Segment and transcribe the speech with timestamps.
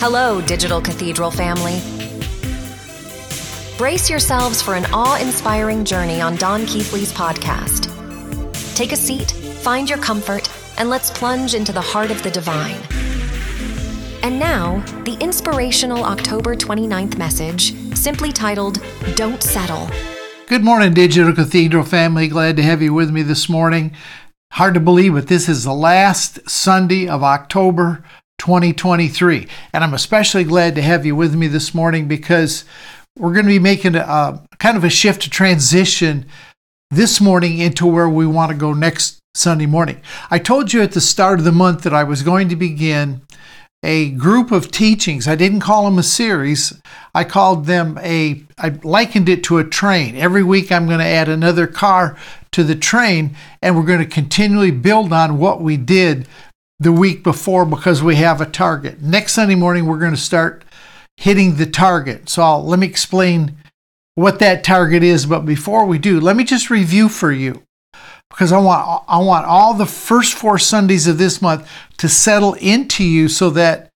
[0.00, 1.80] Hello, Digital Cathedral family.
[3.76, 7.92] Brace yourselves for an awe inspiring journey on Don Keathley's podcast.
[8.76, 10.48] Take a seat, find your comfort,
[10.78, 12.80] and let's plunge into the heart of the divine.
[14.22, 18.80] And now, the inspirational October 29th message, simply titled
[19.16, 19.90] Don't Settle.
[20.46, 22.28] Good morning, Digital Cathedral family.
[22.28, 23.96] Glad to have you with me this morning.
[24.52, 28.04] Hard to believe, but this is the last Sunday of October
[28.38, 29.46] 2023.
[29.72, 32.64] And I'm especially glad to have you with me this morning because
[33.16, 36.26] we're going to be making a, kind of a shift to transition
[36.90, 40.00] this morning into where we want to go next Sunday morning.
[40.30, 43.22] I told you at the start of the month that I was going to begin
[43.84, 45.28] a group of teachings.
[45.28, 46.80] I didn't call them a series.
[47.14, 50.16] I called them a, I likened it to a train.
[50.16, 52.16] Every week I'm going to add another car
[52.52, 56.26] to the train, and we're going to continually build on what we did
[56.80, 59.00] the week before because we have a target.
[59.00, 60.64] Next Sunday morning, we're going to start
[61.16, 62.28] hitting the target.
[62.28, 63.56] So I'll, let me explain
[64.14, 65.26] what that target is.
[65.26, 67.62] But before we do, let me just review for you
[68.30, 72.54] because I want I want all the first four Sundays of this month to settle
[72.54, 73.90] into you so that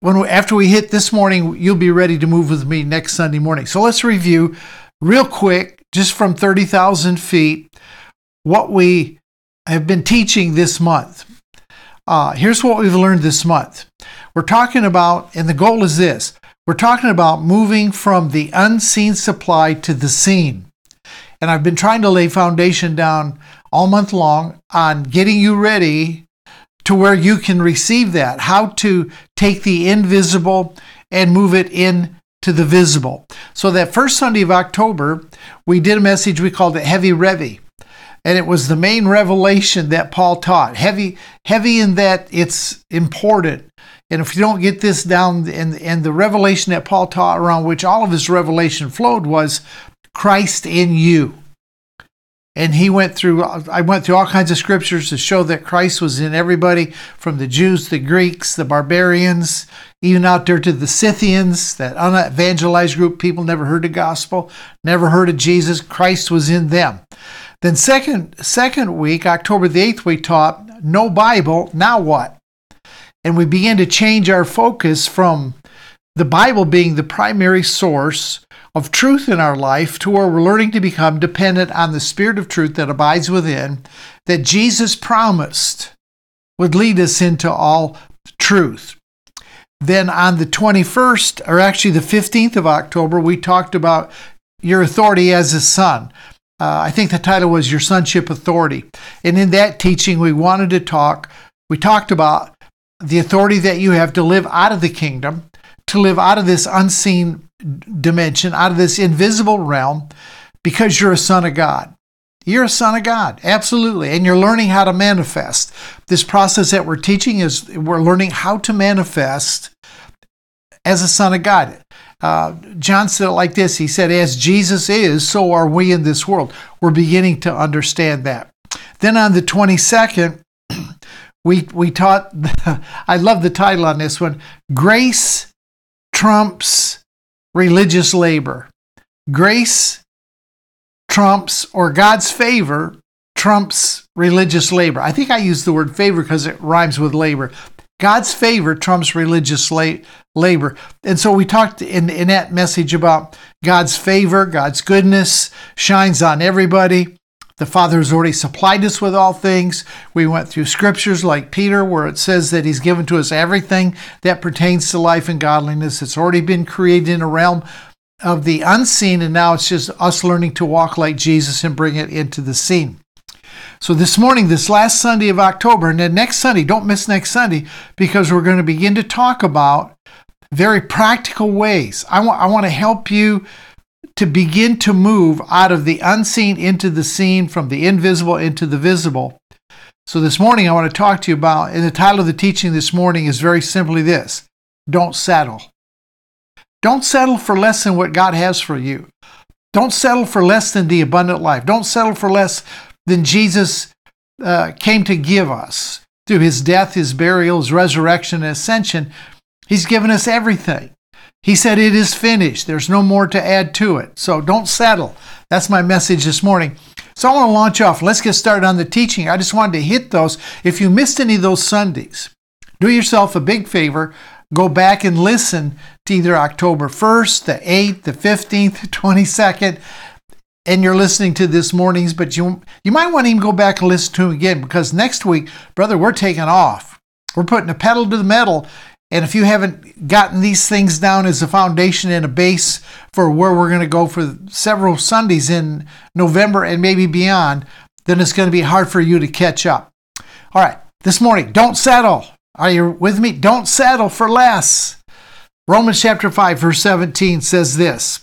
[0.00, 3.14] when we, after we hit this morning, you'll be ready to move with me next
[3.14, 3.66] Sunday morning.
[3.66, 4.54] So let's review
[5.00, 7.72] real quick, just from 30,000 feet,
[8.44, 9.18] what we
[9.66, 11.27] have been teaching this month.
[12.08, 13.84] Uh, here's what we've learned this month.
[14.34, 16.32] We're talking about, and the goal is this
[16.66, 20.70] we're talking about moving from the unseen supply to the seen.
[21.42, 23.38] And I've been trying to lay foundation down
[23.70, 26.24] all month long on getting you ready
[26.86, 30.74] to where you can receive that, how to take the invisible
[31.10, 33.26] and move it in to the visible.
[33.52, 35.26] So that first Sunday of October,
[35.66, 37.60] we did a message we called it Heavy Revy
[38.28, 40.76] and it was the main revelation that Paul taught.
[40.76, 43.64] Heavy, heavy in that it's important.
[44.10, 47.64] And if you don't get this down, and, and the revelation that Paul taught around
[47.64, 49.62] which all of his revelation flowed was
[50.14, 51.38] Christ in you.
[52.54, 56.02] And he went through, I went through all kinds of scriptures to show that Christ
[56.02, 59.66] was in everybody from the Jews, the Greeks, the barbarians,
[60.02, 64.50] even out there to the Scythians, that unevangelized group, people never heard the gospel,
[64.84, 65.80] never heard of Jesus.
[65.80, 67.00] Christ was in them.
[67.62, 72.36] Then second second week, October the 8th, we taught no Bible, now what?
[73.24, 75.54] And we began to change our focus from
[76.14, 80.70] the Bible being the primary source of truth in our life to where we're learning
[80.72, 83.84] to become dependent on the Spirit of truth that abides within,
[84.26, 85.92] that Jesus promised
[86.58, 87.96] would lead us into all
[88.38, 88.96] truth.
[89.80, 94.10] Then on the 21st, or actually the 15th of October, we talked about
[94.60, 96.12] your authority as a son.
[96.60, 98.84] Uh, I think the title was Your Sonship Authority.
[99.22, 101.30] And in that teaching, we wanted to talk,
[101.70, 102.54] we talked about
[103.02, 105.50] the authority that you have to live out of the kingdom,
[105.86, 107.48] to live out of this unseen
[108.00, 110.08] dimension, out of this invisible realm,
[110.64, 111.94] because you're a son of God.
[112.44, 114.10] You're a son of God, absolutely.
[114.10, 115.72] And you're learning how to manifest.
[116.06, 119.70] This process that we're teaching is we're learning how to manifest
[120.84, 121.80] as a son of God.
[122.20, 126.02] Uh, John said it like this He said, As Jesus is, so are we in
[126.02, 126.52] this world.
[126.80, 128.50] We're beginning to understand that.
[129.00, 130.40] Then on the 22nd,
[131.44, 132.32] we, we taught,
[133.06, 134.40] I love the title on this one
[134.74, 135.52] Grace
[136.12, 137.04] Trumps
[137.54, 138.68] Religious Labor.
[139.30, 140.02] Grace
[141.08, 142.96] trumps, or God's favor
[143.34, 145.00] trumps religious labor.
[145.00, 147.50] I think I use the word favor because it rhymes with labor.
[148.00, 150.76] God's favor trumps religious labor.
[151.02, 156.40] And so we talked in, in that message about God's favor, God's goodness shines on
[156.40, 157.16] everybody.
[157.56, 159.84] The Father has already supplied us with all things.
[160.14, 163.96] We went through scriptures like Peter, where it says that He's given to us everything
[164.22, 166.00] that pertains to life and godliness.
[166.00, 167.64] It's already been created in a realm
[168.22, 171.96] of the unseen, and now it's just us learning to walk like Jesus and bring
[171.96, 173.00] it into the seen.
[173.80, 177.30] So this morning, this last Sunday of October, and then next Sunday, don't miss next
[177.30, 177.66] Sunday
[177.96, 179.96] because we're going to begin to talk about
[180.52, 182.04] very practical ways.
[182.10, 183.46] I want, I want to help you
[184.16, 188.66] to begin to move out of the unseen into the seen, from the invisible into
[188.66, 189.38] the visible.
[190.06, 192.32] So this morning, I want to talk to you about, and the title of the
[192.32, 194.44] teaching this morning is very simply this
[194.88, 195.62] Don't settle.
[196.80, 199.08] Don't settle for less than what God has for you.
[199.72, 201.66] Don't settle for less than the abundant life.
[201.66, 202.62] Don't settle for less
[203.08, 203.92] than Jesus
[204.42, 209.12] uh, came to give us through his death, his burial, his resurrection, and ascension.
[209.66, 210.90] He's given us everything.
[211.42, 212.66] He said, It is finished.
[212.66, 214.18] There's no more to add to it.
[214.18, 215.16] So don't settle.
[215.50, 216.76] That's my message this morning.
[217.16, 218.02] So I want to launch off.
[218.02, 219.28] Let's get started on the teaching.
[219.28, 220.38] I just wanted to hit those.
[220.62, 222.30] If you missed any of those Sundays,
[222.80, 224.14] do yourself a big favor.
[224.54, 225.76] go back and listen
[226.06, 229.78] to either October 1st, the 8th, the 15th, the 22nd,
[230.68, 233.80] and you're listening to this morning's, but you you might want to even go back
[233.80, 237.00] and listen to them again because next week, brother, we're taking off.
[237.34, 238.66] We're putting a pedal to the metal.
[239.10, 242.82] And if you haven't gotten these things down as a foundation and a base
[243.14, 247.64] for where we're going to go for several Sundays in November and maybe beyond,
[248.04, 249.90] then it's going to be hard for you to catch up.
[250.52, 252.26] All right, this morning, don't settle.
[252.56, 253.32] Are you with me?
[253.32, 255.02] Don't settle for less.
[255.66, 258.20] Romans chapter 5, verse 17 says this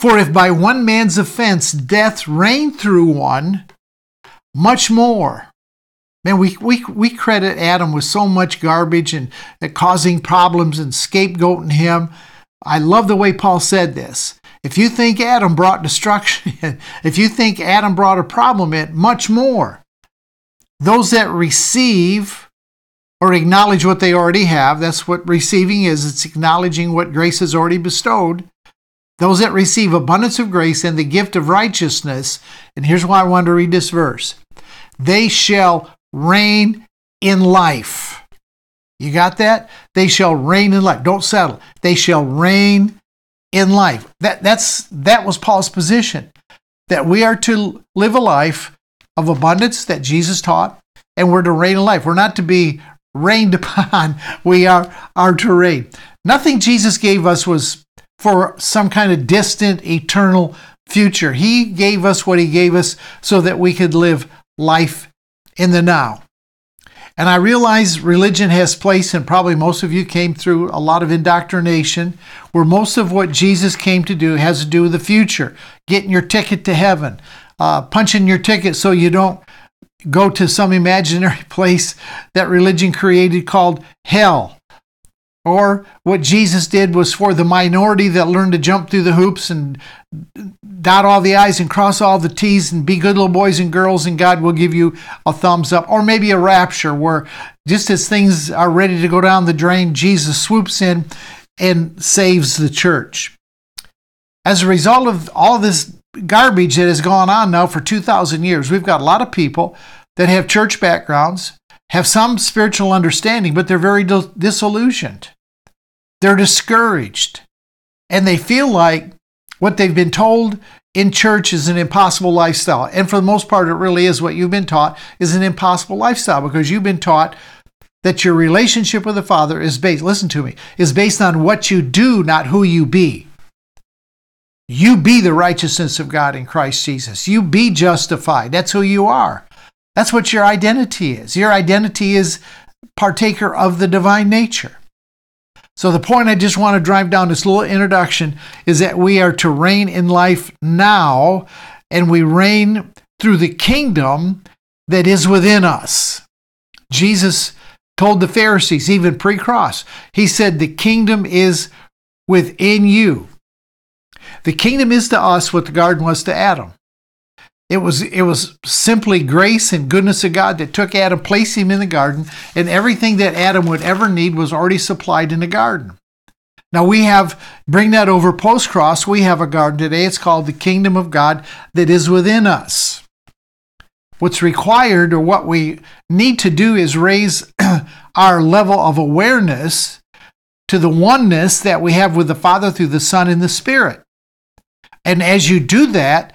[0.00, 3.66] For if by one man's offense death reigned through one,
[4.54, 5.48] much more.
[6.24, 9.28] Man, we, we, we credit Adam with so much garbage and,
[9.74, 12.08] causing problems and scapegoating him.
[12.64, 14.40] I love the way Paul said this.
[14.64, 16.54] If you think Adam brought destruction,
[17.04, 19.82] if you think Adam brought a problem in, much more.
[20.78, 22.48] Those that receive
[23.20, 27.54] or acknowledge what they already have, that's what receiving is, it's acknowledging what grace has
[27.54, 28.48] already bestowed.
[29.20, 32.40] Those that receive abundance of grace and the gift of righteousness,
[32.74, 34.34] and here's why I want to read this verse
[34.98, 36.86] they shall reign
[37.20, 38.22] in life.
[38.98, 39.70] You got that?
[39.94, 41.02] They shall reign in life.
[41.02, 41.60] Don't settle.
[41.82, 42.98] They shall reign
[43.52, 44.12] in life.
[44.20, 46.30] That, that's, that was Paul's position
[46.88, 48.76] that we are to live a life
[49.16, 50.78] of abundance that Jesus taught,
[51.16, 52.04] and we're to reign in life.
[52.04, 52.80] We're not to be
[53.14, 55.88] rained upon, we are, are to reign.
[56.24, 57.84] Nothing Jesus gave us was
[58.20, 60.54] for some kind of distant, eternal
[60.86, 61.32] future.
[61.32, 65.08] He gave us what He gave us so that we could live life
[65.56, 66.22] in the now.
[67.16, 71.02] And I realize religion has place, and probably most of you came through a lot
[71.02, 72.18] of indoctrination,
[72.52, 75.56] where most of what Jesus came to do has to do with the future,
[75.86, 77.20] getting your ticket to heaven,
[77.58, 79.40] uh, punching your ticket so you don't
[80.10, 81.94] go to some imaginary place
[82.34, 84.59] that religion created called hell.
[85.44, 89.48] Or what Jesus did was for the minority that learned to jump through the hoops
[89.48, 89.80] and
[90.82, 93.72] dot all the I's and cross all the T's and be good little boys and
[93.72, 95.88] girls, and God will give you a thumbs up.
[95.90, 97.26] Or maybe a rapture where
[97.66, 101.06] just as things are ready to go down the drain, Jesus swoops in
[101.58, 103.34] and saves the church.
[104.44, 105.94] As a result of all this
[106.26, 109.76] garbage that has gone on now for 2,000 years, we've got a lot of people
[110.16, 111.52] that have church backgrounds
[111.90, 115.28] have some spiritual understanding, but they're very disillusioned.
[116.20, 117.40] They're discouraged.
[118.08, 119.12] And they feel like
[119.58, 120.58] what they've been told
[120.94, 122.88] in church is an impossible lifestyle.
[122.92, 125.96] And for the most part, it really is what you've been taught is an impossible
[125.96, 127.36] lifestyle because you've been taught
[128.02, 131.70] that your relationship with the Father is based, listen to me, is based on what
[131.70, 133.26] you do, not who you be.
[134.68, 137.26] You be the righteousness of God in Christ Jesus.
[137.26, 138.52] You be justified.
[138.52, 139.44] That's who you are.
[140.00, 141.36] That's what your identity is.
[141.36, 142.40] Your identity is
[142.96, 144.78] partaker of the divine nature.
[145.76, 149.20] So, the point I just want to drive down this little introduction is that we
[149.20, 151.46] are to reign in life now,
[151.90, 154.42] and we reign through the kingdom
[154.88, 156.22] that is within us.
[156.90, 157.52] Jesus
[157.98, 161.68] told the Pharisees, even pre cross, he said, The kingdom is
[162.26, 163.28] within you.
[164.44, 166.72] The kingdom is to us what the garden was to Adam.
[167.70, 171.70] It was, it was simply grace and goodness of God that took Adam, placed him
[171.70, 172.24] in the garden,
[172.56, 175.96] and everything that Adam would ever need was already supplied in the garden.
[176.72, 180.04] Now we have, bring that over post cross, we have a garden today.
[180.04, 181.44] It's called the kingdom of God
[181.74, 183.04] that is within us.
[184.18, 185.78] What's required or what we
[186.08, 187.52] need to do is raise
[188.16, 190.00] our level of awareness
[190.66, 194.02] to the oneness that we have with the Father through the Son and the Spirit.
[195.04, 196.32] And as you do that,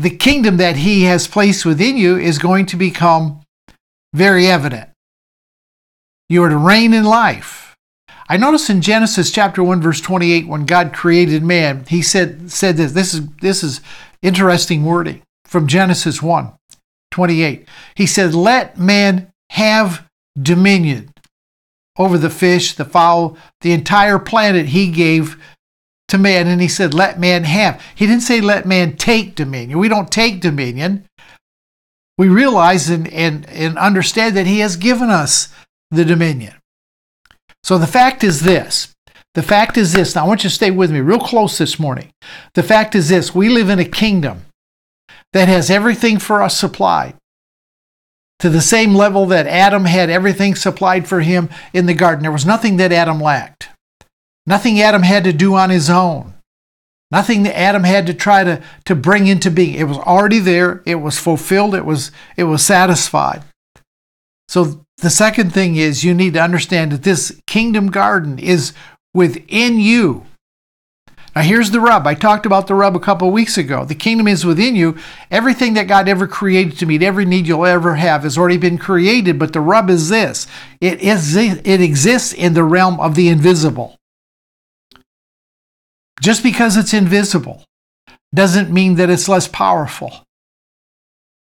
[0.00, 3.42] the kingdom that he has placed within you is going to become
[4.14, 4.88] very evident.
[6.30, 7.76] You are to reign in life.
[8.26, 12.76] I notice in Genesis chapter 1 verse 28 when God created man, he said said
[12.76, 13.80] this this is this is
[14.22, 16.52] interesting wording from Genesis 1
[17.10, 17.68] 28.
[17.96, 20.08] He said, "Let man have
[20.40, 21.12] dominion
[21.98, 25.36] over the fish, the fowl, the entire planet he gave
[26.10, 27.82] to man and he said, Let man have.
[27.94, 29.78] He didn't say, Let man take dominion.
[29.78, 31.06] We don't take dominion.
[32.18, 35.52] We realize and, and, and understand that he has given us
[35.90, 36.54] the dominion.
[37.62, 38.92] So the fact is this.
[39.34, 40.14] The fact is this.
[40.14, 42.10] Now I want you to stay with me real close this morning.
[42.54, 44.42] The fact is this we live in a kingdom
[45.32, 47.14] that has everything for us supplied
[48.40, 52.22] to the same level that Adam had everything supplied for him in the garden.
[52.22, 53.68] There was nothing that Adam lacked.
[54.46, 56.34] Nothing Adam had to do on his own.
[57.10, 59.74] Nothing that Adam had to try to, to bring into being.
[59.74, 60.82] It was already there.
[60.86, 61.74] It was fulfilled.
[61.74, 63.42] It was, it was satisfied.
[64.48, 68.72] So the second thing is you need to understand that this kingdom garden is
[69.12, 70.26] within you.
[71.34, 72.06] Now, here's the rub.
[72.06, 73.84] I talked about the rub a couple weeks ago.
[73.84, 74.98] The kingdom is within you.
[75.30, 78.78] Everything that God ever created to meet every need you'll ever have has already been
[78.78, 79.38] created.
[79.38, 80.48] But the rub is this
[80.80, 83.99] it, is, it exists in the realm of the invisible.
[86.20, 87.64] Just because it's invisible
[88.34, 90.24] doesn't mean that it's less powerful.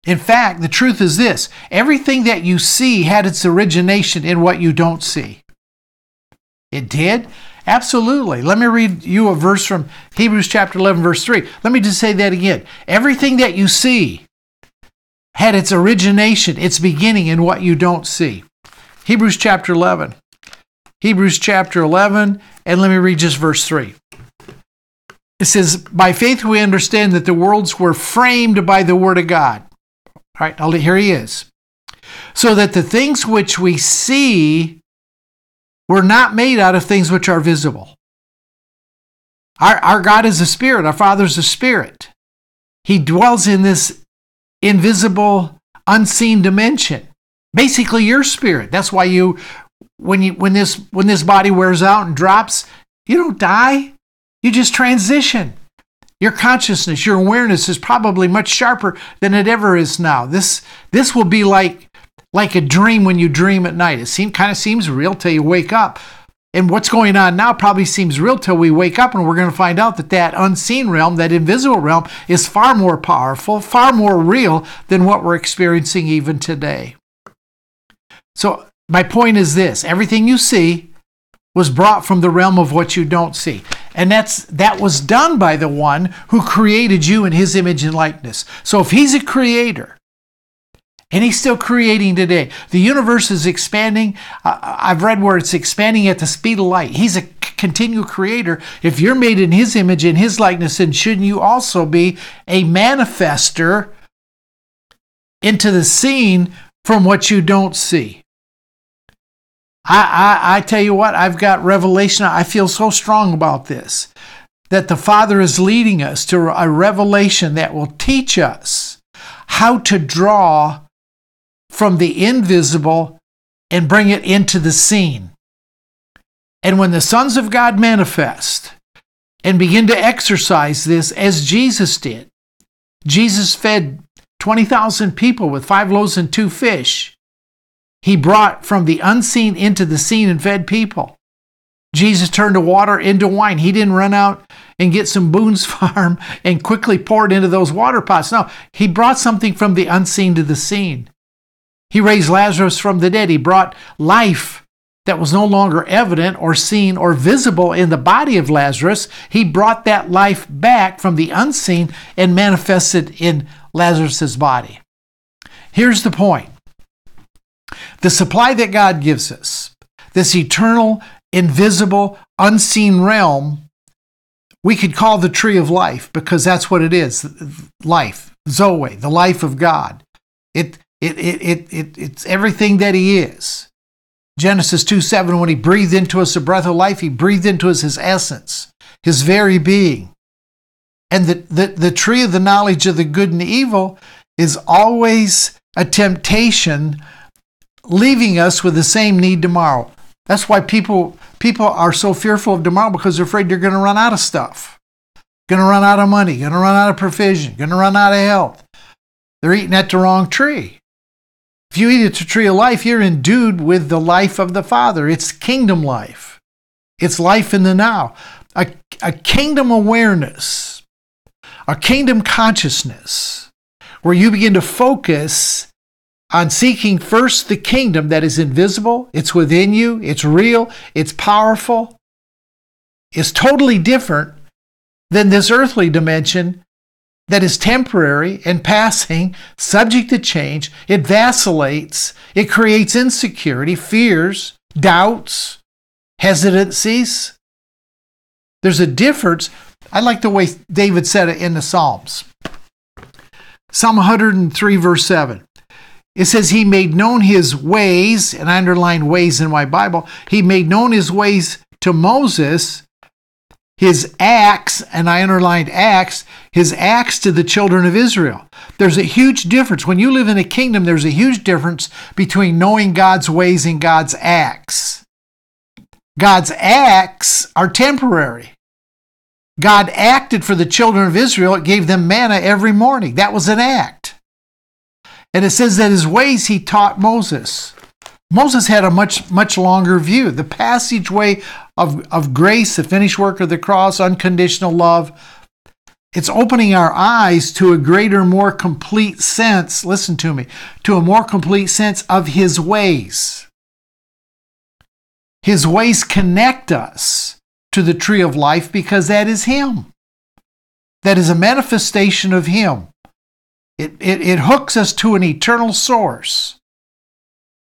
[0.07, 4.61] In fact, the truth is this everything that you see had its origination in what
[4.61, 5.43] you don't see.
[6.73, 7.27] It did?
[7.67, 8.43] Absolutely.
[8.43, 11.49] Let me read you a verse from Hebrews chapter 11, verse 3.
[11.63, 12.65] Let me just say that again.
[12.87, 14.25] Everything that you see
[15.35, 18.45] had its origination, its beginning in what you don't see.
[19.05, 20.15] Hebrews chapter 11.
[21.01, 23.95] Hebrews chapter 11, and let me read just verse 3.
[25.41, 29.27] It says, By faith we understand that the worlds were framed by the Word of
[29.27, 29.67] God.
[30.15, 31.47] All right, here he is.
[32.35, 34.81] So that the things which we see
[35.89, 37.97] were not made out of things which are visible.
[39.59, 42.11] Our, our God is a spirit, our Father is a spirit.
[42.85, 44.03] He dwells in this
[44.63, 47.09] invisible, unseen dimension.
[47.53, 48.71] Basically, your spirit.
[48.71, 49.39] That's why you,
[49.97, 52.67] when you when this when this body wears out and drops,
[53.07, 53.95] you don't die.
[54.43, 55.55] You just transition.
[56.21, 60.27] Your consciousness, your awareness is probably much sharper than it ever is now.
[60.27, 61.89] This this will be like
[62.33, 63.99] like a dream when you dream at night.
[63.99, 65.99] It seem, kind of seems real till you wake up.
[66.53, 69.51] And what's going on now probably seems real till we wake up, and we're going
[69.51, 73.93] to find out that that unseen realm, that invisible realm, is far more powerful, far
[73.93, 76.97] more real than what we're experiencing even today.
[78.35, 80.91] So, my point is this everything you see
[81.55, 83.63] was brought from the realm of what you don't see.
[83.95, 87.95] And that's that was done by the one who created you in his image and
[87.95, 88.45] likeness.
[88.63, 89.97] So if he's a creator,
[91.13, 92.51] and he's still creating today.
[92.71, 94.17] The universe is expanding.
[94.45, 96.91] I've read where it's expanding at the speed of light.
[96.91, 97.23] He's a
[97.57, 98.61] continual creator.
[98.83, 102.17] If you're made in his image, and his likeness, then shouldn't you also be
[102.47, 103.91] a manifester
[105.43, 106.53] into the seen
[106.85, 108.20] from what you don't see?
[109.85, 112.27] I, I, I tell you what, I've got revelation.
[112.27, 114.09] I feel so strong about this
[114.71, 118.99] that the Father is leading us to a revelation that will teach us
[119.49, 120.81] how to draw
[121.69, 123.19] from the invisible
[123.71, 125.31] and bring it into the seen.
[126.63, 128.73] And when the sons of God manifest
[129.43, 132.29] and begin to exercise this as Jesus did,
[133.07, 134.03] Jesus fed
[134.41, 137.17] 20,000 people with five loaves and two fish.
[138.03, 141.17] He brought from the unseen into the seen and fed people.
[141.95, 143.59] Jesus turned the water into wine.
[143.59, 147.73] He didn't run out and get some Boone's Farm and quickly pour it into those
[147.73, 148.33] water pots.
[148.33, 151.11] No, he brought something from the unseen to the seen.
[151.91, 153.31] He raised Lazarus from the dead.
[153.31, 154.65] He brought life
[155.07, 159.09] that was no longer evident or seen or visible in the body of Lazarus.
[159.29, 164.81] He brought that life back from the unseen and manifested in Lazarus's body.
[165.73, 166.50] Here's the point
[168.01, 169.75] the supply that God gives us,
[170.13, 171.03] this eternal,
[171.33, 173.71] invisible, unseen realm,
[174.63, 177.27] we could call the tree of life because that's what it is
[177.83, 180.03] life, Zoe, the life of God.
[180.55, 183.69] It, it, it, it, it, it's everything that He is.
[184.39, 187.71] Genesis 2 7, when He breathed into us the breath of life, He breathed into
[187.71, 188.71] us His essence,
[189.03, 190.13] His very being.
[191.11, 193.99] And the, the, the tree of the knowledge of the good and the evil
[194.39, 197.03] is always a temptation
[197.85, 199.91] leaving us with the same need tomorrow.
[200.27, 203.81] That's why people people are so fearful of tomorrow because they're afraid they're going to
[203.81, 204.79] run out of stuff.
[205.49, 207.97] Going to run out of money, going to run out of provision, going to run
[207.97, 208.65] out of health.
[209.43, 210.79] They're eating at the wrong tree.
[211.71, 214.63] If you eat at the tree of life, you're endued with the life of the
[214.63, 215.09] Father.
[215.09, 216.39] It's kingdom life.
[217.01, 218.15] It's life in the now.
[218.55, 218.73] A,
[219.03, 220.83] a kingdom awareness,
[221.67, 223.51] a kingdom consciousness,
[224.03, 225.70] where you begin to focus
[226.33, 231.97] on seeking first the kingdom that is invisible, it's within you, it's real, it's powerful,
[233.15, 234.33] is totally different
[235.11, 236.63] than this earthly dimension
[237.29, 240.71] that is temporary and passing, subject to change.
[240.89, 245.59] It vacillates, it creates insecurity, fears, doubts,
[246.19, 247.39] hesitancies.
[248.63, 249.51] There's a difference.
[249.93, 252.25] I like the way David said it in the Psalms.
[253.73, 255.45] Psalm 103, verse 7.
[256.21, 260.07] It says, He made known His ways, and I underline ways in my Bible.
[260.29, 262.83] He made known His ways to Moses,
[263.81, 268.47] his acts, and I underlined acts, his acts to the children of Israel.
[268.77, 269.87] There's a huge difference.
[269.87, 273.81] When you live in a kingdom, there's a huge difference between knowing God's ways and
[273.81, 275.03] God's acts.
[276.19, 278.51] God's acts are temporary.
[279.59, 281.55] God acted for the children of Israel.
[281.55, 283.15] It gave them manna every morning.
[283.15, 284.20] That was an act.
[285.33, 287.75] And it says that his ways he taught Moses.
[288.33, 290.31] Moses had a much, much longer view.
[290.31, 291.43] The passageway
[291.77, 295.13] of, of grace, the finished work of the cross, unconditional love,
[296.13, 300.47] it's opening our eyes to a greater, more complete sense, listen to me,
[300.83, 303.47] to a more complete sense of His ways.
[305.43, 307.39] His ways connect us
[307.73, 309.87] to the tree of life because that is Him.
[311.03, 312.89] That is a manifestation of Him.
[313.81, 316.59] It, it, it hooks us to an eternal source.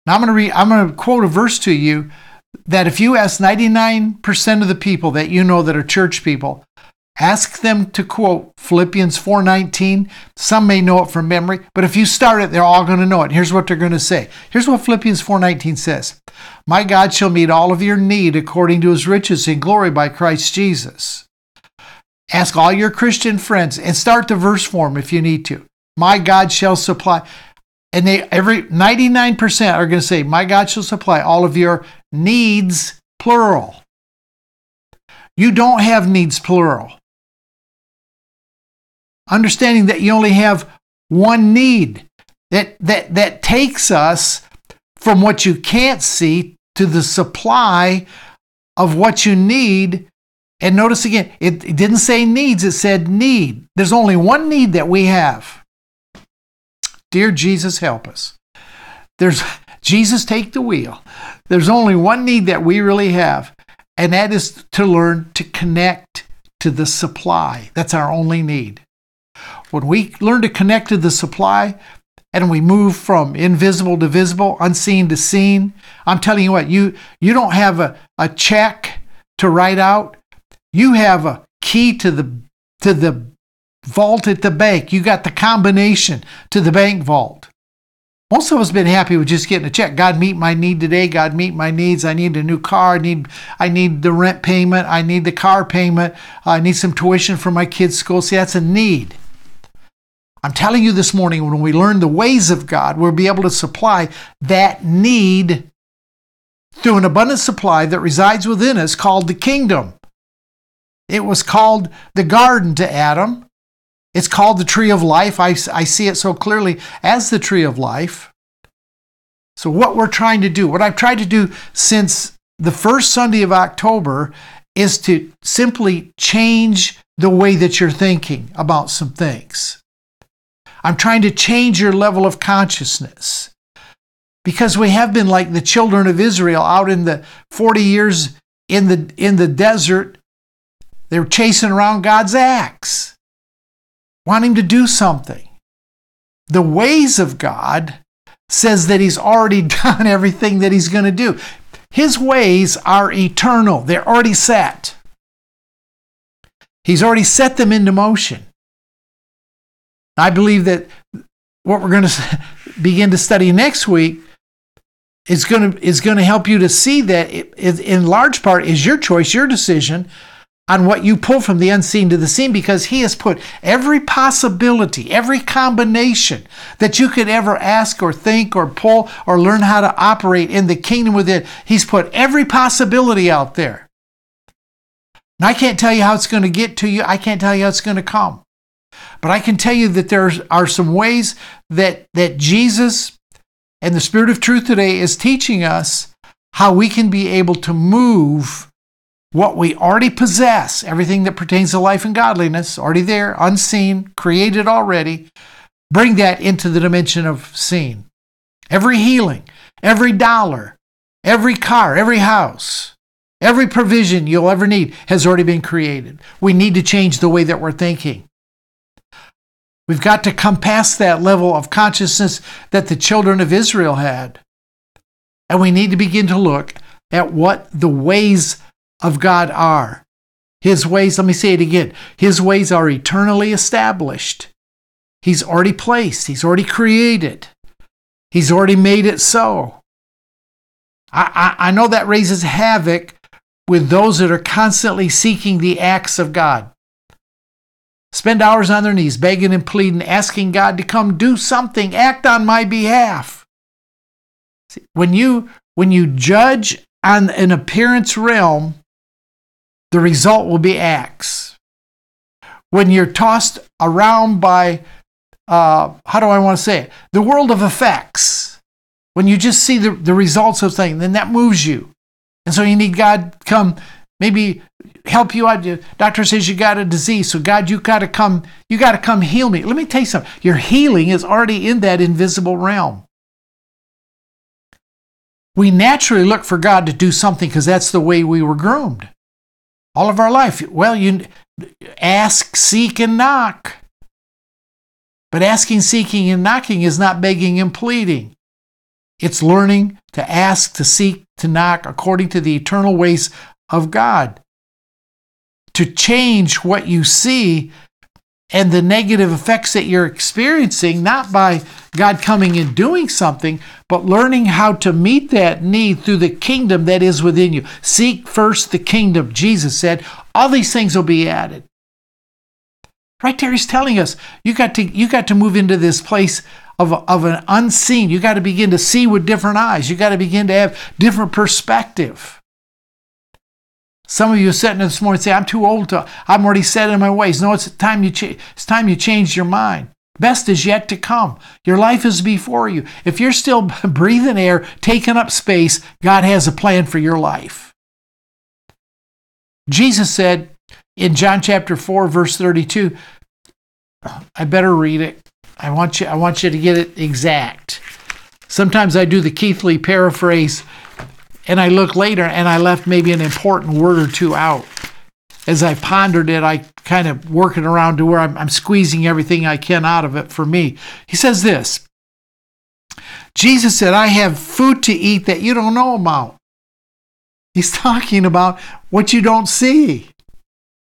[0.05, 2.09] Now I'm going to read, I'm going to quote a verse to you
[2.65, 6.63] that if you ask 99% of the people that you know that are church people,
[7.19, 10.09] ask them to quote Philippians 4:19.
[10.37, 13.05] Some may know it from memory, but if you start it, they're all going to
[13.05, 13.31] know it.
[13.31, 14.29] Here's what they're going to say.
[14.49, 16.21] Here's what Philippians 4:19 says.
[16.65, 20.07] My God shall meet all of your need according to his riches in glory by
[20.07, 21.25] Christ Jesus.
[22.31, 25.66] Ask all your Christian friends and start the verse form if you need to.
[25.97, 27.27] My God shall supply
[27.93, 31.85] and they every 99% are going to say my god shall supply all of your
[32.11, 33.75] needs plural.
[35.35, 36.93] You don't have needs plural.
[39.29, 40.69] Understanding that you only have
[41.09, 42.05] one need
[42.51, 44.41] that that that takes us
[44.97, 48.05] from what you can't see to the supply
[48.75, 50.07] of what you need.
[50.59, 53.65] And notice again it, it didn't say needs it said need.
[53.75, 55.63] There's only one need that we have
[57.11, 58.37] Dear Jesus, help us.
[59.17, 59.41] There's
[59.81, 61.01] Jesus, take the wheel.
[61.47, 63.55] There's only one need that we really have,
[63.97, 66.27] and that is to learn to connect
[66.59, 67.71] to the supply.
[67.73, 68.81] That's our only need.
[69.71, 71.79] When we learn to connect to the supply
[72.33, 75.73] and we move from invisible to visible, unseen to seen,
[76.05, 78.99] I'm telling you what, you, you don't have a, a check
[79.37, 80.17] to write out.
[80.73, 82.31] You have a key to the
[82.81, 83.25] to the
[83.87, 84.91] vault at the bank.
[84.91, 87.47] You got the combination to the bank vault.
[88.29, 89.95] Most of us been happy with just getting a check.
[89.95, 91.07] God meet my need today.
[91.07, 92.03] God meet my needs.
[92.03, 92.95] I need a new car.
[92.95, 94.85] I need I need the rent payment.
[94.87, 96.13] I need the car payment.
[96.45, 98.21] I need some tuition for my kids' school.
[98.21, 99.15] See, that's a need.
[100.43, 103.43] I'm telling you this morning, when we learn the ways of God, we'll be able
[103.43, 104.09] to supply
[104.41, 105.71] that need
[106.73, 109.93] through an abundant supply that resides within us called the kingdom.
[111.07, 113.46] It was called the garden to Adam.
[114.17, 115.39] It's called the tree of life.
[115.39, 118.33] I, I see it so clearly as the tree of life.
[119.55, 123.43] So, what we're trying to do, what I've tried to do since the first Sunday
[123.43, 124.33] of October,
[124.73, 129.83] is to simply change the way that you're thinking about some things.
[130.83, 133.51] I'm trying to change your level of consciousness
[134.43, 138.35] because we have been like the children of Israel out in the 40 years
[138.67, 140.17] in the in the desert.
[141.09, 143.16] They were chasing around God's acts
[144.27, 145.47] want him to do something.
[146.47, 147.99] The ways of God
[148.49, 151.39] says that he's already done everything that he's going to do.
[151.91, 154.95] His ways are eternal, they're already set.
[156.83, 158.45] He's already set them into motion.
[160.15, 160.87] I believe that
[161.63, 162.39] what we're going to
[162.81, 164.19] begin to study next week
[165.27, 168.41] is going to is going to help you to see that it, it, in large
[168.41, 170.09] part is your choice, your decision
[170.67, 173.99] on what you pull from the unseen to the seen because he has put every
[173.99, 176.45] possibility, every combination
[176.79, 180.67] that you could ever ask or think or pull or learn how to operate in
[180.67, 181.45] the kingdom within.
[181.65, 183.87] He's put every possibility out there.
[185.39, 187.03] And I can't tell you how it's going to get to you.
[187.05, 188.41] I can't tell you how it's going to come.
[189.21, 191.35] But I can tell you that there are some ways
[191.69, 193.17] that, that Jesus
[193.81, 196.13] and the Spirit of truth today is teaching us
[196.53, 198.71] how we can be able to move
[199.31, 204.67] what we already possess, everything that pertains to life and godliness, already there, unseen, created
[204.67, 205.29] already,
[205.91, 208.05] bring that into the dimension of seen.
[208.69, 209.43] Every healing,
[209.83, 210.75] every dollar,
[211.23, 212.95] every car, every house,
[213.41, 216.19] every provision you'll ever need has already been created.
[216.41, 218.25] We need to change the way that we're thinking.
[219.87, 224.39] We've got to come past that level of consciousness that the children of Israel had.
[225.49, 226.73] And we need to begin to look
[227.11, 228.61] at what the ways
[229.01, 230.05] of God are.
[230.61, 234.49] His ways, let me say it again, His ways are eternally established.
[235.21, 237.47] He's already placed, He's already created,
[238.31, 239.81] He's already made it so.
[241.11, 243.15] I, I, I know that raises havoc
[243.67, 246.71] with those that are constantly seeking the acts of God.
[248.13, 252.25] Spend hours on their knees, begging and pleading, asking God to come do something, act
[252.25, 253.45] on my behalf.
[254.69, 258.75] See, When you when you judge on an appearance realm,
[259.97, 261.55] the result will be acts.
[262.69, 264.83] When you're tossed around by,
[265.47, 266.91] uh, how do I want to say it?
[267.13, 268.61] The world of effects.
[269.15, 271.89] When you just see the, the results of things, then that moves you.
[272.45, 273.75] And so you need God come
[274.19, 274.61] maybe
[275.05, 275.65] help you out.
[275.97, 278.43] Doctor says you got a disease, so God, you got to come.
[278.69, 279.63] You got to come heal me.
[279.63, 280.29] Let me tell you something.
[280.43, 283.03] Your healing is already in that invisible realm.
[285.55, 289.09] We naturally look for God to do something because that's the way we were groomed
[289.97, 290.61] all of our life.
[290.69, 291.25] Well, you
[291.97, 293.77] ask, seek, and knock.
[295.31, 298.35] But asking, seeking, and knocking is not begging and pleading.
[299.19, 303.31] It's learning to ask, to seek, to knock according to the eternal ways
[303.71, 304.39] of God.
[305.73, 307.71] To change what you see
[308.49, 314.05] and the negative effects that you're experiencing, not by God coming and doing something, but
[314.05, 317.65] learning how to meet that need through the kingdom that is within you.
[317.81, 319.33] Seek first the kingdom.
[319.33, 321.63] Jesus said, all these things will be added.
[323.23, 326.43] Right there, he's telling us you got to you got to move into this place
[326.77, 328.11] of, of an unseen.
[328.11, 329.89] You got to begin to see with different eyes.
[329.89, 332.36] You got to begin to have different perspective.
[334.07, 336.63] Some of you are sitting this morning and say, I'm too old to, I'm already
[336.63, 337.41] set in my ways.
[337.41, 339.89] No, it's time you, cha- it's time you change your mind.
[340.17, 341.37] Best is yet to come.
[341.65, 342.85] Your life is before you.
[343.05, 347.73] If you're still breathing air, taking up space, God has a plan for your life.
[349.69, 350.49] Jesus said
[350.95, 352.95] in John chapter 4, verse 32,
[354.35, 355.29] I better read it.
[355.57, 357.81] I want you, I want you to get it exact.
[358.47, 360.63] Sometimes I do the Keathley paraphrase
[361.47, 364.65] and I look later and I left maybe an important word or two out.
[365.47, 369.45] As I pondered it, I kind of working around to where I'm, I'm squeezing everything
[369.45, 370.77] I can out of it for me.
[371.07, 371.87] He says this
[373.33, 376.35] Jesus said, I have food to eat that you don't know about.
[377.53, 380.09] He's talking about what you don't see.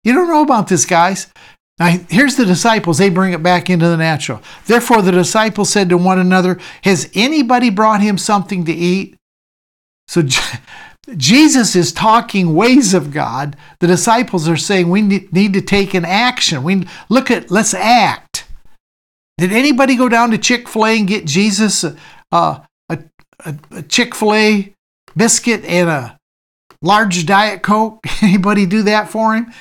[0.04, 1.32] You don't know about this, guys.
[1.78, 2.98] Now, here's the disciples.
[2.98, 4.41] They bring it back into the natural.
[4.65, 9.15] Therefore, the disciples said to one another, Has anybody brought him something to eat?
[10.10, 10.24] So
[11.15, 13.56] Jesus is talking ways of God.
[13.80, 16.63] The disciples are saying we need to take an action.
[16.63, 18.48] We look at let's act.
[19.38, 21.95] Did anybody go down to Chick Fil A and get Jesus a,
[22.32, 23.00] a, a,
[23.69, 24.74] a Chick Fil A
[25.15, 26.17] biscuit and a
[26.82, 28.04] large diet coke?
[28.24, 29.54] Anybody do that for him?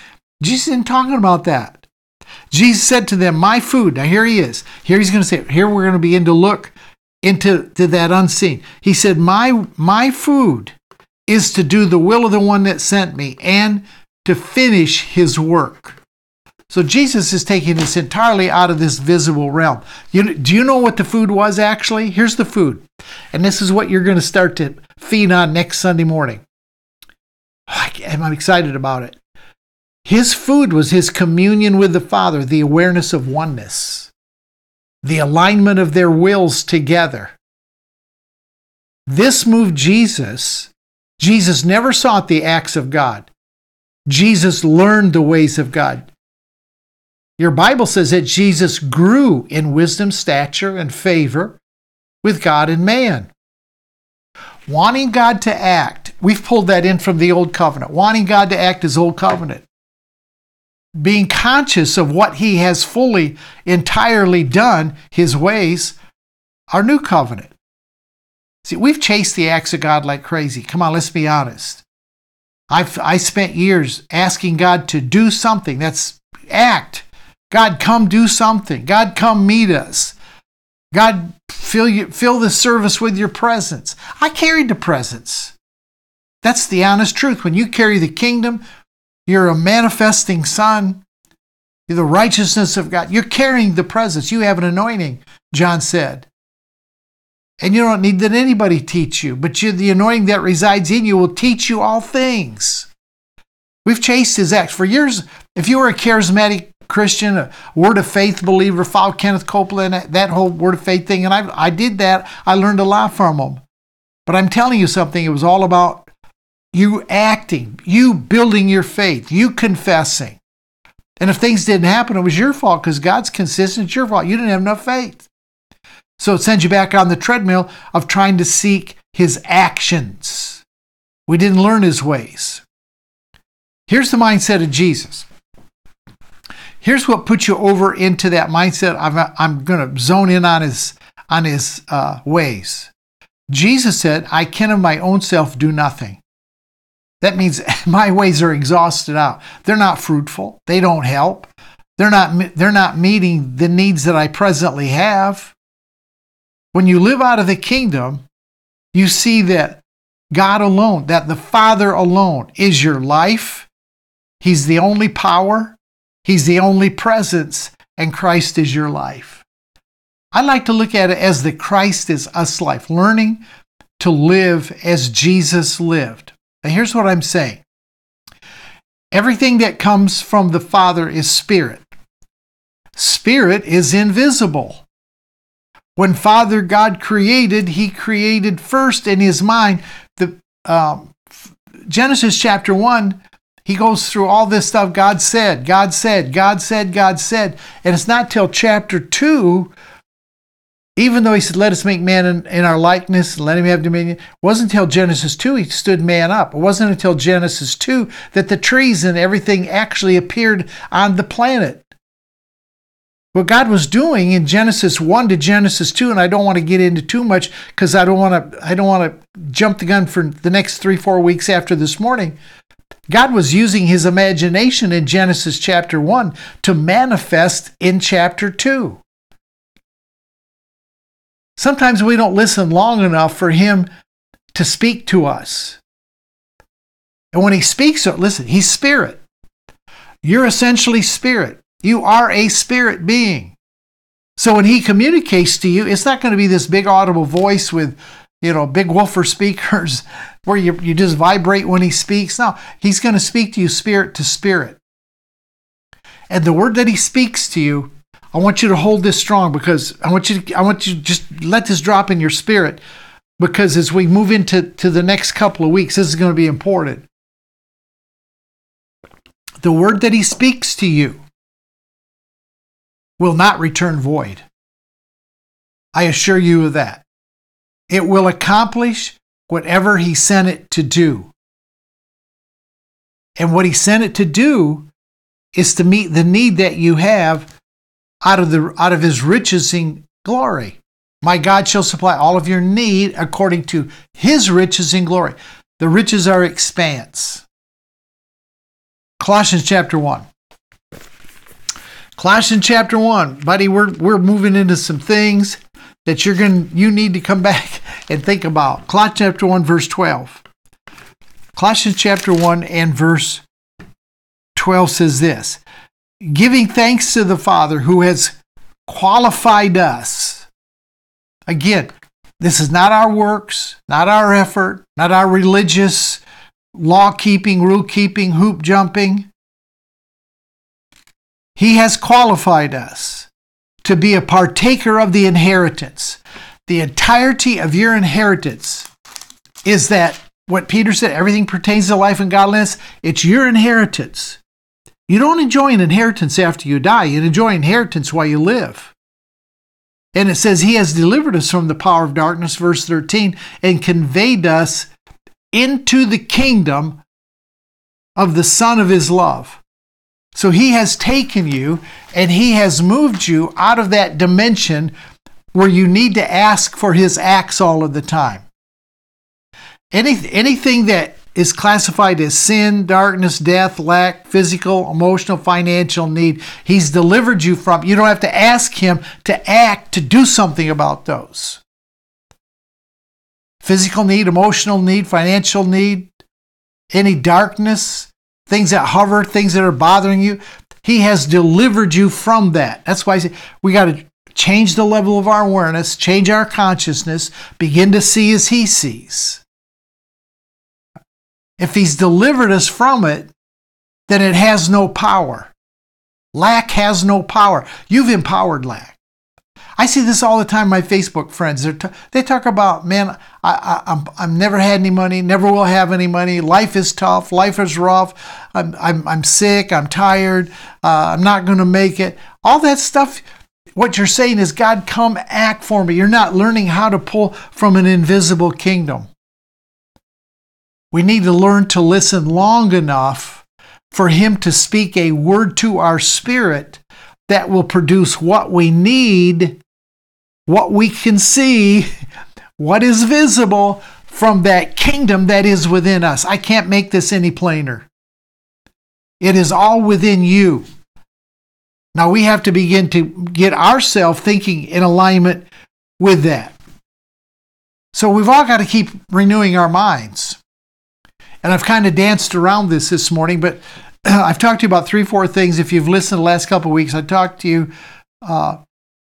[0.43, 1.87] Jesus isn't talking about that.
[2.49, 4.65] Jesus said to them, "My food." Now here he is.
[4.83, 5.45] Here he's going to say.
[5.45, 6.73] Here we're going to begin to look
[7.23, 8.63] into to that unseen.
[8.81, 10.73] He said, "My my food
[11.27, 13.85] is to do the will of the one that sent me and
[14.25, 15.95] to finish his work."
[16.71, 19.81] So Jesus is taking this entirely out of this visible realm.
[20.13, 22.11] You, do you know what the food was actually?
[22.11, 22.83] Here's the food.
[23.33, 26.41] And this is what you're going to start to feed on next Sunday morning.
[27.67, 29.17] I'm excited about it.
[30.05, 34.08] His food was his communion with the Father, the awareness of oneness
[35.03, 37.31] the alignment of their wills together.
[39.07, 40.71] This moved Jesus.
[41.21, 43.31] Jesus never sought the acts of God.
[44.07, 46.13] Jesus learned the ways of God.
[47.39, 51.59] Your Bible says that Jesus grew in wisdom, stature, and favor
[52.25, 53.31] with God and man.
[54.67, 57.93] Wanting God to act, we've pulled that in from the Old Covenant.
[57.93, 59.65] Wanting God to act is Old Covenant
[61.01, 65.99] being conscious of what he has fully, entirely done, his ways,
[66.73, 67.53] our new covenant.
[68.65, 70.63] See, we've chased the acts of God like crazy.
[70.63, 71.83] Come on, let's be honest.
[72.69, 75.79] I've I spent years asking God to do something.
[75.79, 76.21] That's
[76.51, 77.05] act.
[77.51, 78.85] God, come do something.
[78.85, 80.15] God, come meet us.
[80.93, 83.97] God, fill you, fill the service with your presence.
[84.21, 85.55] I carried the presence.
[86.43, 87.45] That's the honest truth.
[87.45, 88.65] When you carry the kingdom,
[89.29, 91.05] you're a manifesting son.
[91.87, 93.11] You're the righteousness of God.
[93.11, 94.33] You're carrying the presence.
[94.33, 95.23] You have an anointing,
[95.55, 96.27] John said.
[97.61, 101.05] And you don't need that anybody teach you, but you, the anointing that resides in
[101.05, 102.87] you will teach you all things.
[103.85, 105.25] We've chased his acts for years.
[105.55, 110.31] If you were a charismatic Christian, a word of faith believer, followed Kenneth Copeland, that
[110.31, 112.31] whole word of faith thing, and I, I did that.
[112.47, 113.61] I learned a lot from him.
[114.25, 116.08] But I'm telling you something, it was all about
[116.79, 120.39] you acting, you building your faith, you confessing.
[121.21, 123.87] And if things didn't happen, it was your fault because God's consistent.
[123.87, 124.27] It's your fault.
[124.27, 125.27] You didn't have enough faith.
[126.21, 130.63] So it sends you back on the treadmill of trying to seek his actions.
[131.27, 132.63] We didn't learn his ways.
[133.89, 135.27] Here's the mindset of Jesus.
[136.79, 138.97] Here's what puts you over into that mindset.
[138.99, 140.95] I'm, I'm going to zone in on his
[141.29, 142.91] on his uh, ways.
[143.51, 146.21] Jesus said, "I can of my own self do nothing."
[147.21, 149.41] That means my ways are exhausted out.
[149.65, 150.59] They're not fruitful.
[150.67, 151.47] They don't help.
[151.97, 155.53] They're not they're not meeting the needs that I presently have.
[156.73, 158.25] When you live out of the kingdom,
[158.95, 159.81] you see that
[160.33, 163.67] God alone, that the Father alone is your life.
[164.41, 165.77] He's the only power.
[166.23, 169.43] He's the only presence, and Christ is your life.
[170.31, 173.45] I like to look at it as the Christ is us life, learning
[174.01, 176.33] to live as Jesus lived.
[176.69, 177.63] And here's what I'm saying
[179.11, 181.81] everything that comes from the Father is spirit.
[182.95, 184.87] Spirit is invisible.
[185.95, 189.83] When Father God created, He created first in His mind.
[190.19, 191.15] The um,
[191.89, 193.23] Genesis chapter one
[193.65, 197.59] he goes through all this stuff God said, God said, God said, God said.
[197.83, 199.73] And it's not till chapter 2,
[200.99, 203.65] even though he said, Let us make man in, in our likeness and let him
[203.67, 206.55] have dominion, it wasn't until Genesis 2 he stood man up.
[206.55, 211.85] It wasn't until Genesis 2 that the trees and everything actually appeared on the planet.
[213.33, 216.65] What God was doing in Genesis 1 to Genesis 2, and I don't want to
[216.65, 219.85] get into too much because I don't want to I don't want to jump the
[219.85, 222.37] gun for the next three, four weeks after this morning.
[223.11, 228.99] God was using his imagination in Genesis chapter 1 to manifest in chapter 2.
[231.59, 233.91] Sometimes we don't listen long enough for him
[234.55, 235.81] to speak to us.
[237.33, 239.21] And when he speaks, listen, he's spirit.
[240.23, 241.59] You're essentially spirit.
[241.83, 243.57] You are a spirit being.
[244.37, 247.73] So when he communicates to you, it's not going to be this big audible voice
[247.73, 247.99] with,
[248.41, 250.05] you know, big woofer speakers
[250.45, 252.39] where you, you just vibrate when he speaks.
[252.39, 254.77] No, he's going to speak to you spirit to spirit.
[256.31, 257.91] And the word that he speaks to you,
[258.33, 260.95] I want you to hold this strong because I want you to, I want you
[260.95, 262.81] to just let this drop in your spirit
[263.39, 266.37] because as we move into to the next couple of weeks, this is going to
[266.37, 267.07] be important.
[269.63, 271.21] The word that he speaks to you
[273.19, 274.43] will not return void.
[275.95, 277.03] I assure you of that.
[277.89, 279.17] It will accomplish
[279.49, 281.33] whatever he sent it to do.
[283.39, 284.89] And what he sent it to do
[285.57, 287.58] is to meet the need that you have
[288.25, 290.81] out of the out of his riches in glory.
[291.23, 295.35] My God shall supply all of your need according to his riches in glory.
[295.79, 297.47] The riches are expanse.
[299.21, 300.27] Colossians chapter 1.
[302.17, 303.41] Colossians chapter 1.
[303.41, 305.59] Buddy, we're we're moving into some things
[306.07, 308.87] that you're going to you need to come back and think about.
[308.87, 310.43] Colossians chapter 1 verse 12.
[311.57, 313.41] Colossians chapter 1 and verse
[314.55, 315.59] 12 says this,
[316.33, 318.37] giving thanks to the Father who has
[318.87, 320.47] qualified us.
[321.47, 321.91] Again,
[322.41, 326.21] this is not our works, not our effort, not our religious
[326.75, 329.31] law keeping, rule keeping, hoop jumping.
[331.57, 333.29] He has qualified us
[333.85, 336.23] to be a partaker of the inheritance.
[336.69, 338.89] The entirety of your inheritance
[339.65, 344.39] is that what Peter said, everything pertains to life and godliness, it's your inheritance.
[345.09, 348.95] You don't enjoy an inheritance after you die, you enjoy inheritance while you live.
[350.15, 353.83] And it says, He has delivered us from the power of darkness, verse 13, and
[353.83, 354.87] conveyed us
[355.53, 357.03] into the kingdom
[358.15, 359.63] of the Son of His love.
[360.39, 361.81] So he has taken you
[362.15, 364.93] and he has moved you out of that dimension
[365.53, 368.43] where you need to ask for his acts all of the time.
[369.91, 376.91] Any, anything that is classified as sin, darkness, death, lack, physical, emotional, financial need, he's
[376.91, 377.85] delivered you from.
[377.85, 381.61] You don't have to ask him to act to do something about those.
[383.61, 386.09] Physical need, emotional need, financial need,
[386.93, 388.09] any darkness,
[388.49, 390.41] things that hover, things that are bothering you.
[390.83, 392.85] He has delivered you from that.
[392.85, 393.31] That's why say
[393.63, 398.33] we got to change the level of our awareness, change our consciousness, begin to see
[398.33, 399.45] as He sees.
[401.59, 403.31] If He's delivered us from it,
[404.09, 405.53] then it has no power.
[406.35, 407.67] Lack has no power.
[407.89, 408.97] You've empowered lack.
[409.81, 410.69] I see this all the time.
[410.69, 414.91] My Facebook friends, t- they talk about, man, I, I, I'm, I've never had any
[414.91, 416.41] money, never will have any money.
[416.41, 417.31] Life is tough.
[417.31, 418.49] Life is rough.
[418.55, 419.73] I'm, I'm, I'm sick.
[419.73, 420.51] I'm tired.
[420.83, 422.19] Uh, I'm not going to make it.
[422.43, 423.23] All that stuff.
[423.75, 425.95] What you're saying is, God, come act for me.
[425.95, 429.07] You're not learning how to pull from an invisible kingdom.
[430.91, 433.47] We need to learn to listen long enough
[433.91, 436.79] for Him to speak a word to our spirit
[437.29, 439.61] that will produce what we need,
[440.47, 441.87] what we can see,
[442.57, 446.25] what is visible from that kingdom that is within us.
[446.25, 447.87] I can't make this any plainer.
[449.21, 450.65] It is all within you.
[451.95, 455.47] Now we have to begin to get ourselves thinking in alignment
[456.01, 456.53] with that.
[457.93, 460.39] So we've all got to keep renewing our minds.
[461.49, 463.57] And I've kind of danced around this this morning, but
[464.05, 465.59] I've talked to you about three, four things.
[465.59, 467.73] If you've listened the last couple weeks, I talked to you
[468.21, 468.59] uh,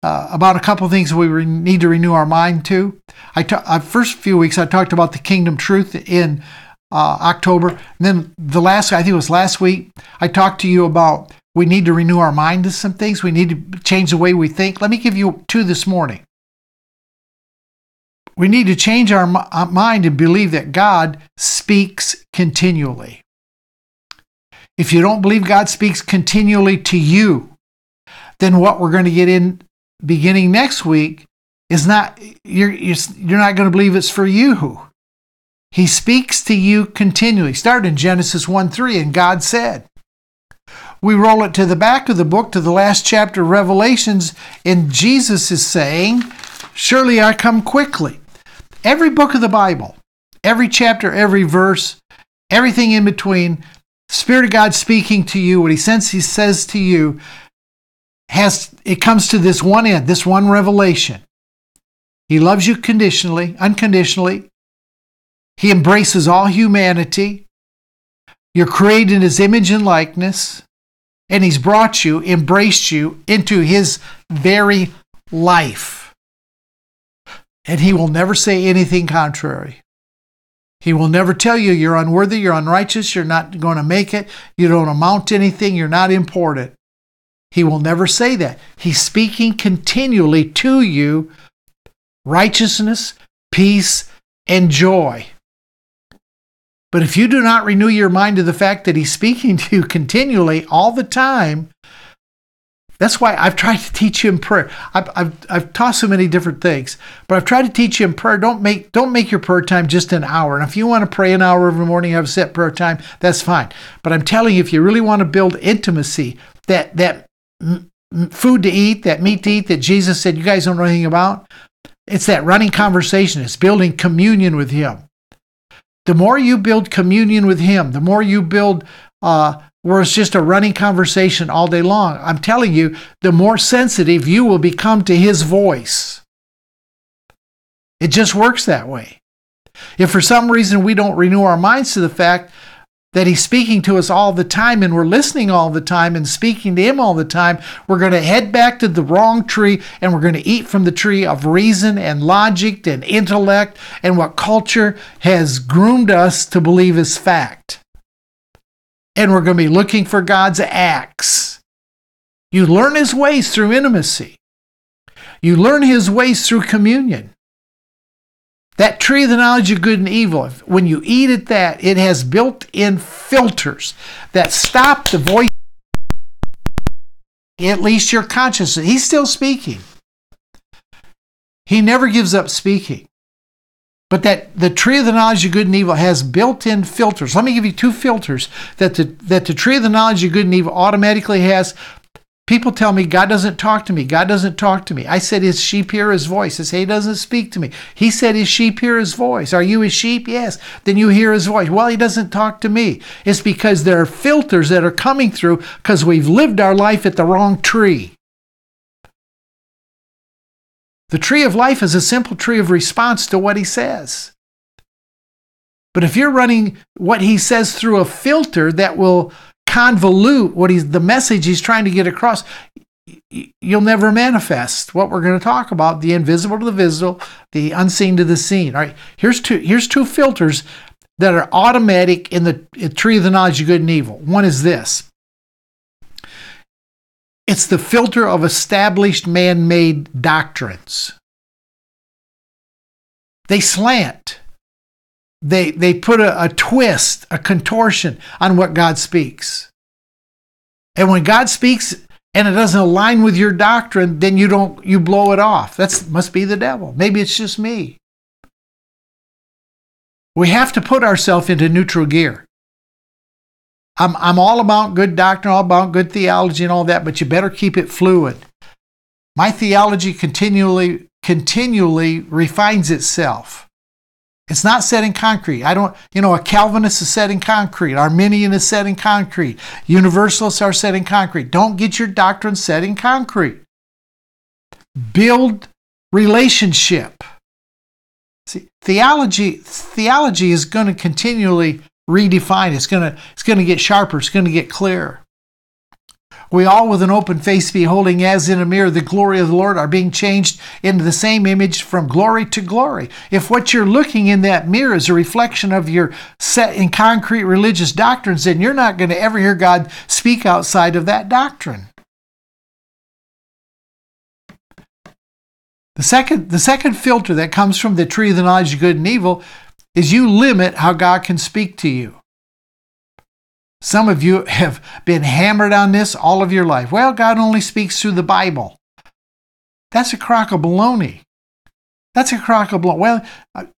[0.05, 2.97] uh, about a couple things we re- need to renew our mind to.
[3.35, 6.45] I uh, first few weeks I talked about the kingdom truth in
[6.93, 7.71] uh, October.
[7.71, 11.33] And then the last, I think it was last week, I talked to you about
[11.57, 13.25] we need to renew our mind to some things.
[13.25, 14.81] We need to change the way we think.
[14.81, 16.23] Let me give you two this morning.
[18.39, 23.23] We need to change our uh, mind and believe that God speaks continually.
[24.79, 27.57] If you don't believe God speaks continually to you,
[28.39, 29.61] then what we're going to get in
[30.07, 31.27] beginning next week
[31.69, 34.83] is not you're you're, you're not going to believe it's for you.
[35.73, 37.55] He speaks to you continually.
[37.55, 39.85] Start in Genesis 1 3, and God said.
[41.03, 44.33] We roll it to the back of the book to the last chapter of Revelations,
[44.65, 46.23] and Jesus is saying,
[46.73, 48.21] Surely I come quickly.
[48.85, 49.97] Every book of the Bible,
[50.45, 51.97] every chapter, every verse,
[52.51, 53.65] everything in between,
[54.09, 57.21] Spirit of God speaking to you, what He sends, He says to you,
[58.31, 61.23] has it comes to this one end, this one revelation.
[62.29, 64.51] He loves you conditionally, unconditionally.
[65.57, 67.47] He embraces all humanity.
[68.55, 70.63] You're created in his image and likeness,
[71.29, 73.99] and he's brought you, embraced you into his
[74.31, 74.91] very
[75.33, 76.08] life.
[77.69, 79.83] And he will never say anything contrary.
[80.81, 84.29] He will never tell you you're unworthy, you're unrighteous, you're not going to make it,
[84.57, 86.73] you don't amount to anything, you're not important.
[87.51, 88.59] He will never say that.
[88.77, 91.31] He's speaking continually to you
[92.25, 93.15] righteousness,
[93.53, 94.11] peace,
[94.47, 95.27] and joy.
[96.91, 99.77] But if you do not renew your mind to the fact that He's speaking to
[99.77, 101.71] you continually all the time,
[102.99, 104.71] that's why I've tried to teach you in prayer.
[104.93, 108.15] I've, I've, I've taught so many different things, but I've tried to teach you in
[108.15, 108.39] prayer.
[108.39, 110.59] Don't make don't make your prayer time just an hour.
[110.59, 112.99] And if you want to pray an hour every morning, have a set prayer time,
[113.21, 113.69] that's fine.
[114.03, 117.27] But I'm telling you, if you really want to build intimacy, that that
[118.31, 121.07] food to eat, that meat to eat that Jesus said you guys don't know anything
[121.07, 121.49] about.
[122.07, 125.05] It's that running conversation, it's building communion with Him.
[126.07, 128.85] The more you build communion with Him, the more you build
[129.21, 133.57] uh, where it's just a running conversation all day long, I'm telling you, the more
[133.57, 136.21] sensitive you will become to His voice.
[137.99, 139.23] It just works that way.
[139.97, 142.53] If for some reason we don't renew our minds to the fact
[143.15, 146.29] that he's speaking to us all the time and we're listening all the time and
[146.29, 149.81] speaking to him all the time, we're going to head back to the wrong tree
[150.03, 154.19] and we're going to eat from the tree of reason and logic and intellect and
[154.19, 157.81] what culture has groomed us to believe is fact.
[159.19, 161.59] And we're going to be looking for God's acts.
[162.53, 164.37] You learn his ways through intimacy.
[165.43, 167.35] You learn his ways through communion.
[168.77, 171.97] That tree of the knowledge of good and evil, when you eat at that, it
[171.97, 173.93] has built in filters
[174.31, 175.49] that stop the voice,
[177.59, 178.87] at least your consciousness.
[178.87, 179.81] He's still speaking.
[181.67, 183.09] He never gives up speaking.
[184.11, 187.35] But that the tree of the knowledge of good and evil has built-in filters.
[187.37, 190.33] Let me give you two filters that the, that the tree of the knowledge of
[190.33, 191.75] good and evil automatically has
[192.49, 194.05] People tell me God doesn't talk to me.
[194.05, 195.07] God doesn't talk to me.
[195.07, 196.59] I said, His sheep hear His voice.
[196.59, 197.73] I say, He doesn't speak to me.
[197.95, 199.53] He said, His sheep hear His voice.
[199.53, 200.27] Are you His sheep?
[200.27, 200.57] Yes.
[200.85, 201.69] Then you hear His voice.
[201.69, 203.03] Well, He doesn't talk to me.
[203.27, 207.17] It's because there are filters that are coming through because we've lived our life at
[207.17, 208.15] the wrong tree.
[211.11, 214.33] The tree of life is a simple tree of response to what He says.
[215.95, 219.33] But if you're running what He says through a filter that will
[219.69, 222.43] convolute what he's the message he's trying to get across
[223.61, 227.21] you'll never manifest what we're going to talk about the invisible to the visible
[227.53, 228.97] the unseen to the seen all right?
[229.19, 230.65] Here's two here's two filters
[231.19, 234.19] that are automatic in the tree of the knowledge of good and evil.
[234.19, 235.11] One is this
[237.49, 241.19] it's the filter of established man-made doctrines
[243.49, 244.39] they slant
[245.41, 249.71] they they put a, a twist, a contortion on what God speaks.
[250.97, 251.95] And when God speaks
[252.35, 255.77] and it doesn't align with your doctrine, then you don't you blow it off.
[255.77, 256.93] That must be the devil.
[256.97, 257.99] Maybe it's just me.
[260.35, 262.45] We have to put ourselves into neutral gear.
[263.99, 267.27] I'm, I'm all about good doctrine, all about good theology and all that, but you
[267.27, 268.37] better keep it fluid.
[269.37, 273.69] My theology continually continually refines itself.
[274.49, 275.63] It's not set in concrete.
[275.63, 277.97] I don't, you know, a Calvinist is set in concrete.
[277.97, 279.61] Arminian is set in concrete.
[279.87, 281.51] Universalists are set in concrete.
[281.51, 283.61] Don't get your doctrine set in concrete.
[285.13, 285.69] Build
[286.13, 287.23] relationship.
[288.47, 292.75] See, theology, theology is going to continually redefine.
[292.75, 294.19] It's going to, it's going to get sharper.
[294.19, 295.21] It's going to get clearer.
[296.51, 299.55] We all, with an open face, beholding as in a mirror the glory of the
[299.55, 303.11] Lord, are being changed into the same image from glory to glory.
[303.31, 307.45] If what you're looking in that mirror is a reflection of your set in concrete
[307.45, 311.89] religious doctrines, then you're not going to ever hear God speak outside of that doctrine.
[315.97, 318.97] The second, the second filter that comes from the tree of the knowledge of good
[318.97, 319.43] and evil
[319.99, 322.21] is you limit how God can speak to you.
[323.81, 326.93] Some of you have been hammered on this all of your life.
[326.93, 328.77] Well, God only speaks through the Bible.
[329.91, 331.23] That's a crock of baloney.
[332.15, 332.99] That's a crock of baloney.
[332.99, 333.27] Well,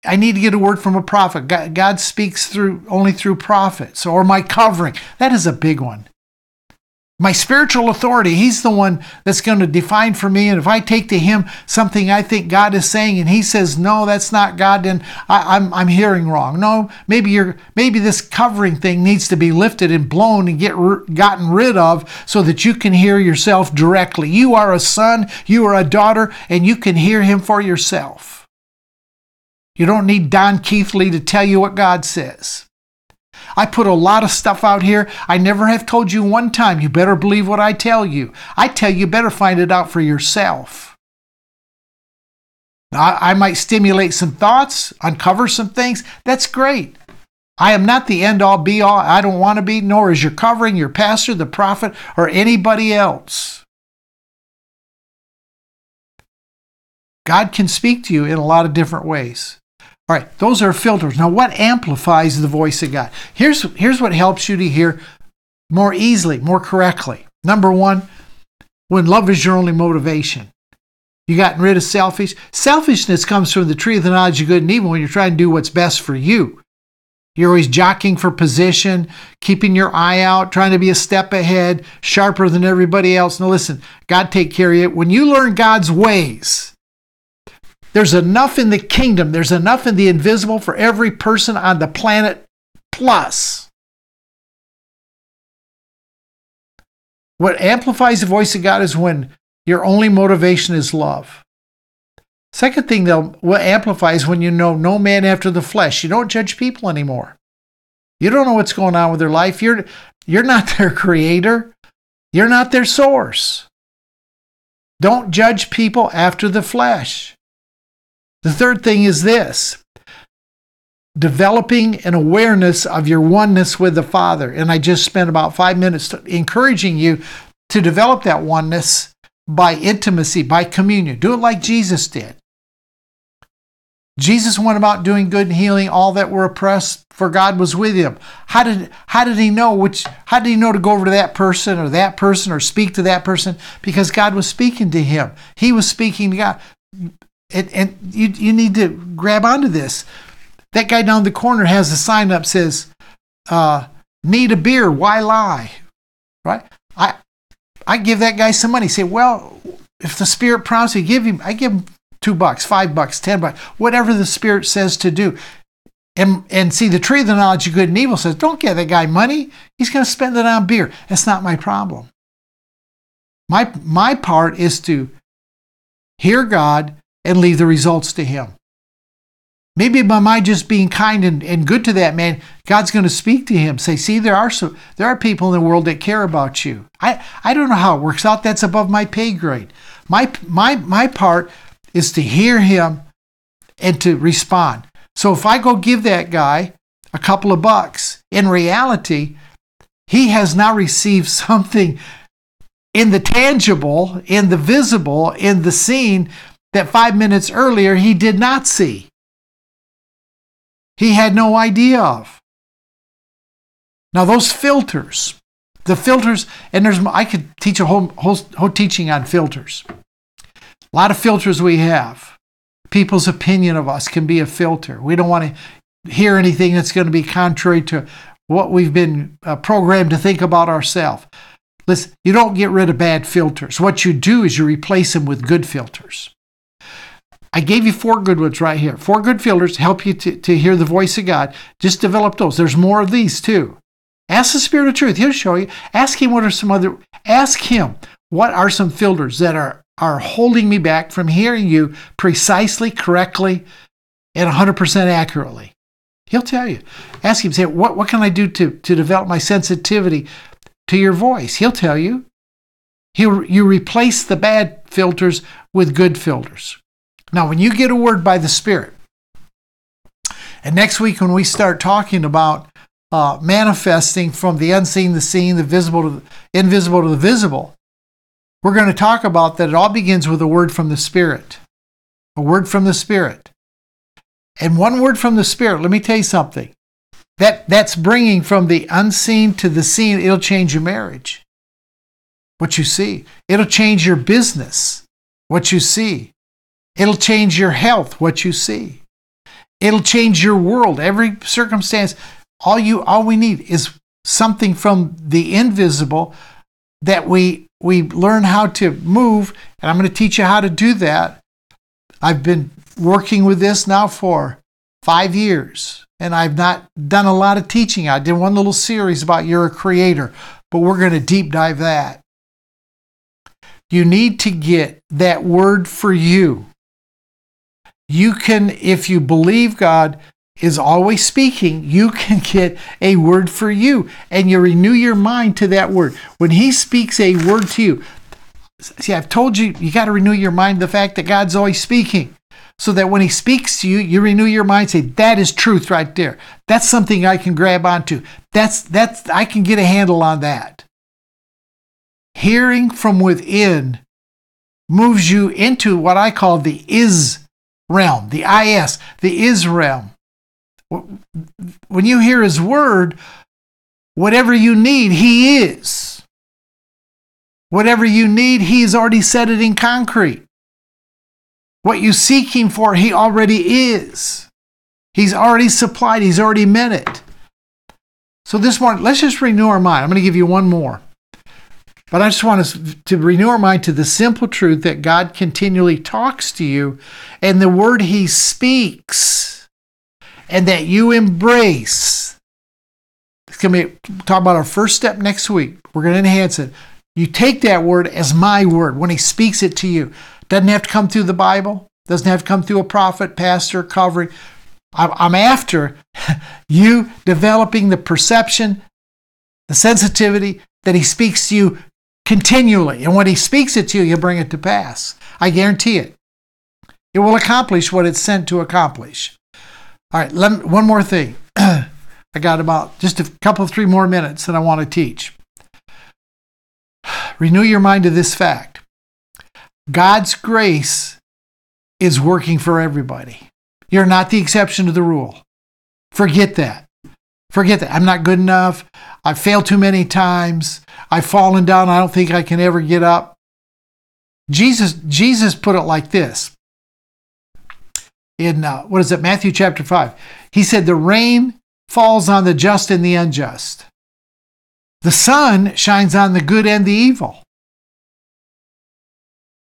[0.05, 1.47] I need to get a word from a prophet.
[1.47, 4.95] God, speaks through only through prophets or my covering.
[5.19, 6.09] That is a big one
[7.21, 10.49] my spiritual authority, he's the one that's going to define for me.
[10.49, 13.77] And if I take to him something I think God is saying, and he says,
[13.77, 16.61] no, that's not God, then I, am I'm, I'm hearing wrong.
[16.61, 20.77] No, maybe you're, maybe this covering thing needs to be lifted and blown and get
[21.13, 24.31] gotten rid of so that you can hear yourself directly.
[24.31, 28.47] You are a son, you are a daughter, and you can hear him for yourself.
[29.75, 32.68] You don't need Don Keathley to tell you what God says.
[33.59, 35.11] I put a lot of stuff out here.
[35.27, 38.33] I never have told you one time, you better believe what I tell you.
[38.57, 40.97] I tell you, better find it out for yourself.
[42.93, 46.05] I, I might stimulate some thoughts, uncover some things.
[46.25, 46.95] That's great.
[47.59, 48.99] I am not the end all be all.
[48.99, 52.95] I don't want to be, nor is your covering, your pastor, the prophet, or anybody
[52.95, 53.65] else.
[57.27, 59.59] God can speak to you in a lot of different ways.
[60.09, 61.19] All right, those are filters.
[61.19, 63.11] Now, what amplifies the voice of God?
[63.35, 65.01] Here's, here's what helps you to hear
[65.69, 67.27] more easily, more correctly.
[67.45, 68.09] Number one,
[68.89, 70.51] when love is your only motivation.
[71.27, 72.35] You gotten rid of selfish.
[72.53, 75.33] Selfishness comes from the tree of the knowledge of good and evil when you're trying
[75.33, 76.63] to do what's best for you.
[77.37, 79.09] You're always jockeying for position,
[79.43, 83.39] keeping your eye out, trying to be a step ahead, sharper than everybody else.
[83.39, 84.91] Now listen, God take care of you.
[84.91, 86.75] When you learn God's ways,
[87.99, 91.89] there's enough in the kingdom, there's enough in the invisible for every person on the
[91.89, 92.45] planet,
[92.93, 93.71] plus.
[97.39, 99.31] What amplifies the voice of God is when
[99.67, 101.43] your only motivation is love.
[102.53, 106.05] Second thing that what amplifies when you know no man after the flesh.
[106.05, 107.35] You don't judge people anymore.
[108.21, 109.61] You don't know what's going on with their life.
[109.61, 109.85] You're,
[110.25, 111.75] you're not their creator.
[112.33, 113.67] You're not their source.
[115.01, 117.35] Don't judge people after the flesh.
[118.43, 119.83] The third thing is this
[121.19, 124.53] developing an awareness of your oneness with the Father.
[124.53, 127.21] And I just spent about five minutes encouraging you
[127.71, 129.13] to develop that oneness
[129.49, 131.19] by intimacy, by communion.
[131.19, 132.37] Do it like Jesus did.
[134.19, 137.95] Jesus went about doing good and healing all that were oppressed, for God was with
[137.95, 138.19] him.
[138.47, 141.11] How did, how did he know which how did he know to go over to
[141.13, 143.57] that person or that person or speak to that person?
[143.81, 145.33] Because God was speaking to him.
[145.57, 146.61] He was speaking to God
[147.51, 150.05] and, and you, you need to grab onto this.
[150.73, 152.89] That guy down the corner has a sign up says,
[153.49, 153.89] uh,
[154.23, 154.91] "Need a beer?
[154.91, 155.73] Why lie?"
[156.45, 156.65] Right?
[156.97, 157.15] I
[157.87, 158.89] I give that guy some money.
[158.89, 159.61] Say, well,
[160.01, 161.41] if the Spirit prompts me, give him.
[161.43, 161.85] I give him
[162.21, 165.39] two bucks, five bucks, ten bucks, whatever the Spirit says to do.
[166.17, 168.75] And, and see, the tree of the knowledge of good and evil says, don't give
[168.75, 169.51] that guy money.
[169.79, 170.91] He's going to spend it on beer.
[171.09, 172.09] That's not my problem.
[173.49, 175.11] My, my part is to
[176.19, 178.55] hear God, and leave the results to Him.
[179.79, 183.09] Maybe by my just being kind and, and good to that man, God's going to
[183.09, 183.79] speak to him.
[183.79, 186.87] Say, see, there are some, there are people in the world that care about you.
[187.01, 188.43] I, I don't know how it works out.
[188.43, 189.73] That's above my pay grade.
[190.09, 191.53] My my my part
[191.95, 193.03] is to hear him
[193.79, 194.83] and to respond.
[195.15, 196.73] So if I go give that guy
[197.13, 199.37] a couple of bucks, in reality,
[200.09, 202.01] he has now received something
[202.95, 206.31] in the tangible, in the visible, in the seen
[206.73, 209.09] that five minutes earlier he did not see.
[210.97, 212.41] He had no idea of.
[214.13, 215.35] Now, those filters,
[215.85, 219.85] the filters, and there's, I could teach a whole, whole, whole teaching on filters.
[219.89, 222.37] A lot of filters we have.
[222.91, 225.01] People's opinion of us can be a filter.
[225.01, 228.07] We don't want to hear anything that's going to be contrary to
[228.47, 231.27] what we've been uh, programmed to think about ourselves.
[231.87, 233.79] Listen, you don't get rid of bad filters.
[233.79, 236.35] What you do is you replace them with good filters.
[237.53, 238.97] I gave you four good ones right here.
[238.97, 241.55] Four good filters help you to, to hear the voice of God.
[241.81, 242.57] Just develop those.
[242.57, 243.79] There's more of these too.
[244.29, 245.17] Ask the Spirit of Truth.
[245.17, 245.69] He'll show you.
[245.95, 247.97] Ask Him what are some other, ask Him
[248.31, 253.65] what are some filters that are, are holding me back from hearing you precisely, correctly,
[254.35, 255.73] and 100% accurately.
[256.27, 256.81] He'll tell you.
[257.25, 260.27] Ask Him, say, what, what can I do to, to develop my sensitivity
[260.89, 261.57] to your voice.
[261.57, 262.25] He'll tell you.
[263.15, 265.43] He'll, you replace the bad filters
[265.73, 266.79] with good filters.
[267.33, 268.95] Now, when you get a word by the Spirit,
[270.65, 272.69] and next week when we start talking about
[273.13, 276.23] uh, manifesting from the unseen, to the seen, the visible to the
[276.53, 277.75] invisible to the visible,
[278.63, 281.59] we're going to talk about that it all begins with a word from the Spirit.
[282.37, 283.51] A word from the Spirit.
[284.61, 286.73] And one word from the Spirit, let me tell you something.
[287.39, 290.19] That, that's bringing from the unseen to the seen.
[290.19, 291.45] It'll change your marriage,
[292.59, 293.25] what you see.
[293.47, 295.05] It'll change your business,
[295.47, 296.33] what you see.
[296.99, 299.03] It'll change your health, what you see.
[299.81, 302.15] It'll change your world, every circumstance.
[302.61, 303.91] All you, all we need is
[304.25, 306.35] something from the invisible
[307.03, 310.69] that we we learn how to move, and I'm going to teach you how to
[310.69, 311.41] do that.
[312.21, 312.71] I've been
[313.01, 314.59] working with this now for
[315.05, 318.09] five years and I've not done a lot of teaching.
[318.09, 320.33] I did one little series about you're a creator,
[320.71, 322.21] but we're going to deep dive that.
[323.91, 326.67] You need to get that word for you.
[328.09, 330.19] You can, if you believe God
[330.61, 335.57] is always speaking, you can get a word for you and you renew your mind
[335.59, 336.15] to that word.
[336.39, 338.05] When He speaks a word to you,
[338.81, 341.81] see, I've told you, you got to renew your mind the fact that God's always
[341.81, 342.35] speaking
[342.79, 345.91] so that when he speaks to you, you renew your mind, say, that is truth
[345.91, 346.39] right there.
[346.69, 348.23] That's something I can grab onto.
[348.53, 350.85] That's that's I can get a handle on that.
[352.35, 353.99] Hearing from within
[354.89, 357.41] moves you into what I call the is
[357.89, 360.11] realm, the is, the is realm.
[360.89, 363.19] When you hear his word,
[364.15, 366.23] whatever you need, he is.
[367.71, 370.49] Whatever you need, he's already set it in concrete.
[371.83, 374.49] What you seek Him for, He already is.
[375.15, 377.23] He's already supplied, He's already met it.
[378.45, 380.05] So this morning, let's just renew our mind.
[380.05, 381.01] I'm going to give you one more.
[382.11, 385.35] But I just want us to renew our mind to the simple truth that God
[385.35, 386.99] continually talks to you
[387.43, 389.69] and the word He speaks,
[390.49, 392.39] and that you embrace.
[393.47, 395.77] It's going to be talk about our first step next week.
[395.93, 396.73] We're going to enhance it.
[397.15, 400.13] You take that word as my word when He speaks it to you.
[400.49, 403.83] Doesn't have to come through the Bible, doesn't have to come through a prophet, pastor,
[403.83, 404.31] covering.
[404.95, 405.99] I'm after
[406.71, 408.81] you developing the perception,
[409.69, 411.79] the sensitivity that He speaks to you
[412.29, 413.05] continually.
[413.05, 415.19] And when He speaks it to you, you bring it to pass.
[415.41, 416.15] I guarantee it.
[417.15, 419.35] It will accomplish what it's sent to accomplish.
[420.13, 421.37] All right, me, one more thing.
[421.57, 421.89] I
[422.39, 425.35] got about just a couple, three more minutes that I want to teach.
[427.39, 428.81] Renew your mind to this fact
[429.91, 431.17] God's grace
[431.99, 433.49] is working for everybody.
[433.89, 435.39] You're not the exception to the rule.
[436.13, 436.85] Forget that.
[437.51, 437.91] Forget that.
[437.91, 438.85] I'm not good enough.
[439.29, 440.81] I've failed too many times.
[441.11, 441.91] I've fallen down.
[441.91, 443.35] I don't think I can ever get up.
[444.51, 446.51] Jesus, Jesus put it like this
[448.39, 450.15] in uh, what is it, Matthew chapter 5.
[450.51, 451.61] He said, The rain
[451.91, 453.85] falls on the just and the unjust.
[455.03, 457.43] The sun shines on the good and the evil.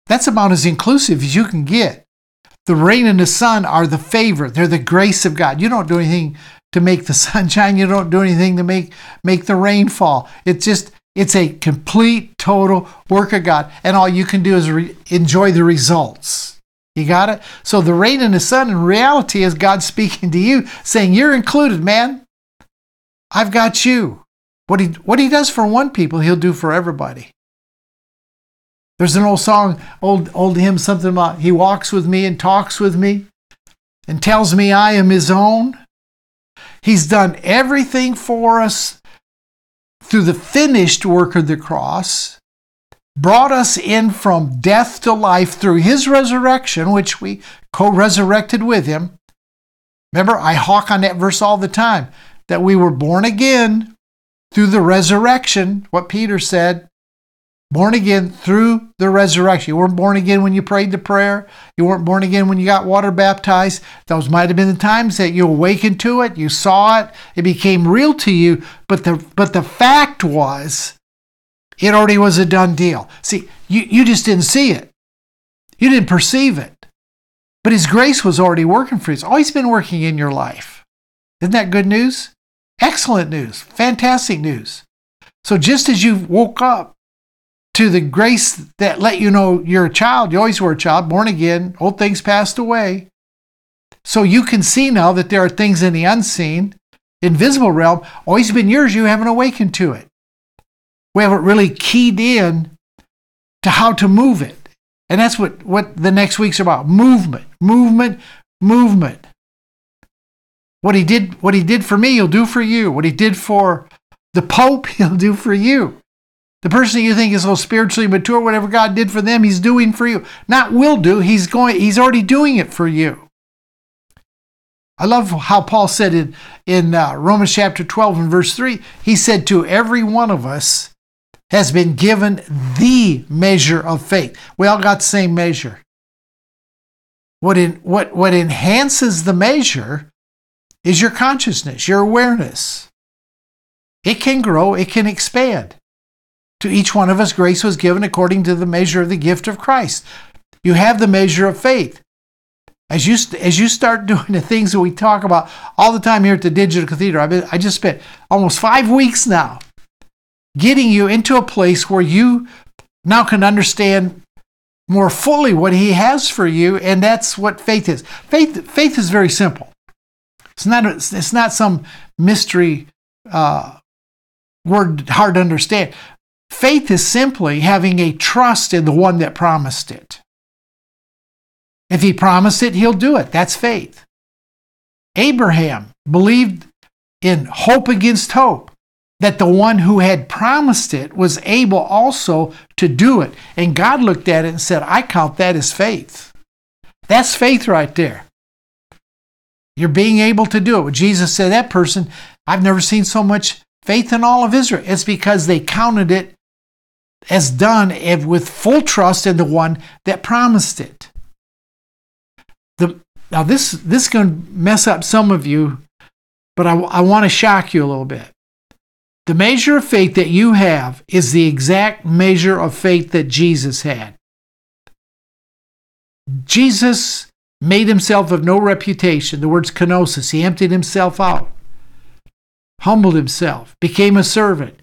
[0.08, 2.03] That's about as inclusive as you can get.
[2.66, 5.60] The rain and the sun are the favor, they're the grace of God.
[5.60, 6.36] You don't do anything
[6.72, 8.92] to make the sun shine, you don't do anything to make,
[9.22, 10.28] make the rain fall.
[10.44, 13.70] It's just, it's a complete, total work of God.
[13.82, 16.60] And all you can do is re- enjoy the results.
[16.96, 17.42] You got it?
[17.62, 21.34] So the rain and the sun in reality is God speaking to you, saying, You're
[21.34, 22.24] included, man.
[23.30, 24.22] I've got you.
[24.66, 27.30] What he, what he does for one people, he'll do for everybody.
[28.98, 32.78] There's an old song, old old hymn, something about he walks with me and talks
[32.78, 33.26] with me
[34.06, 35.78] and tells me I am his own.
[36.82, 39.00] He's done everything for us
[40.02, 42.38] through the finished work of the cross,
[43.16, 47.40] brought us in from death to life through his resurrection, which we
[47.72, 49.18] co resurrected with him.
[50.12, 52.08] Remember, I hawk on that verse all the time
[52.46, 53.96] that we were born again
[54.52, 56.86] through the resurrection, what Peter said,
[57.74, 59.72] Born again through the resurrection.
[59.72, 61.48] You weren't born again when you prayed the prayer.
[61.76, 63.82] You weren't born again when you got water baptized.
[64.06, 67.42] Those might have been the times that you awakened to it, you saw it, it
[67.42, 68.62] became real to you.
[68.86, 70.96] But the but the fact was,
[71.76, 73.08] it already was a done deal.
[73.22, 74.90] See, you, you just didn't see it.
[75.76, 76.86] You didn't perceive it.
[77.64, 79.14] But His grace was already working for you.
[79.14, 80.84] It's always been working in your life.
[81.40, 82.30] Isn't that good news?
[82.80, 83.62] Excellent news.
[83.62, 84.84] Fantastic news.
[85.42, 86.93] So just as you woke up
[87.74, 91.08] to the grace that let you know you're a child, you always were a child,
[91.08, 93.08] born again, old things passed away.
[94.04, 96.74] So you can see now that there are things in the unseen,
[97.20, 100.06] invisible realm, always been yours, you haven't awakened to it.
[101.14, 102.70] We haven't really keyed in
[103.62, 104.56] to how to move it.
[105.08, 106.88] And that's what, what the next week's about.
[106.88, 108.20] Movement, movement,
[108.60, 109.26] movement.
[110.80, 112.90] What he did, what he did for me, he'll do for you.
[112.90, 113.88] What he did for
[114.34, 115.98] the Pope, he'll do for you.
[116.64, 119.92] The person you think is so spiritually mature, whatever God did for them, he's doing
[119.92, 120.24] for you.
[120.48, 123.28] Not will do, he's going, he's already doing it for you.
[124.96, 126.34] I love how Paul said in,
[126.64, 130.94] in uh, Romans chapter 12 and verse 3, he said, To every one of us
[131.50, 132.36] has been given
[132.78, 134.34] the measure of faith.
[134.56, 135.82] We all got the same measure.
[137.40, 140.10] What, in, what, what enhances the measure
[140.82, 142.88] is your consciousness, your awareness.
[144.02, 145.76] It can grow, it can expand.
[146.64, 149.48] To each one of us, grace was given according to the measure of the gift
[149.48, 150.02] of Christ.
[150.62, 152.00] You have the measure of faith.
[152.88, 156.24] As you, as you start doing the things that we talk about all the time
[156.24, 158.00] here at the Digital Cathedral, been, I just spent
[158.30, 159.58] almost five weeks now
[160.56, 162.48] getting you into a place where you
[163.04, 164.22] now can understand
[164.88, 169.10] more fully what he has for you and that's what faith is faith faith is
[169.10, 169.70] very simple
[170.52, 171.84] it's not it's not some
[172.18, 172.86] mystery
[173.30, 173.78] uh,
[174.64, 175.94] word hard to understand
[176.54, 180.20] faith is simply having a trust in the one that promised it
[181.90, 184.04] if he promised it he'll do it that's faith
[185.16, 186.66] abraham believed
[187.20, 188.70] in hope against hope
[189.20, 193.32] that the one who had promised it was able also to do it.
[193.56, 196.30] And God looked at it and said, I count that as faith.
[197.08, 198.26] That's faith right there.
[199.76, 200.92] You're being able to do it.
[200.92, 202.10] Jesus said, That person,
[202.46, 204.84] I've never seen so much faith in all of Israel.
[204.84, 206.33] It's because they counted it
[207.30, 207.88] as done
[208.26, 211.10] with full trust in the one that promised it.
[212.78, 213.00] The,
[213.30, 215.78] now, this, this is going to mess up some of you,
[216.56, 218.30] but I, I want to shock you a little bit.
[219.26, 223.82] The measure of faith that you have is the exact measure of faith that Jesus
[223.82, 224.14] had.
[226.44, 227.28] Jesus
[227.60, 229.40] made himself of no reputation.
[229.40, 230.32] The word's kenosis.
[230.32, 231.50] He emptied himself out,
[232.80, 234.80] humbled himself, became a servant.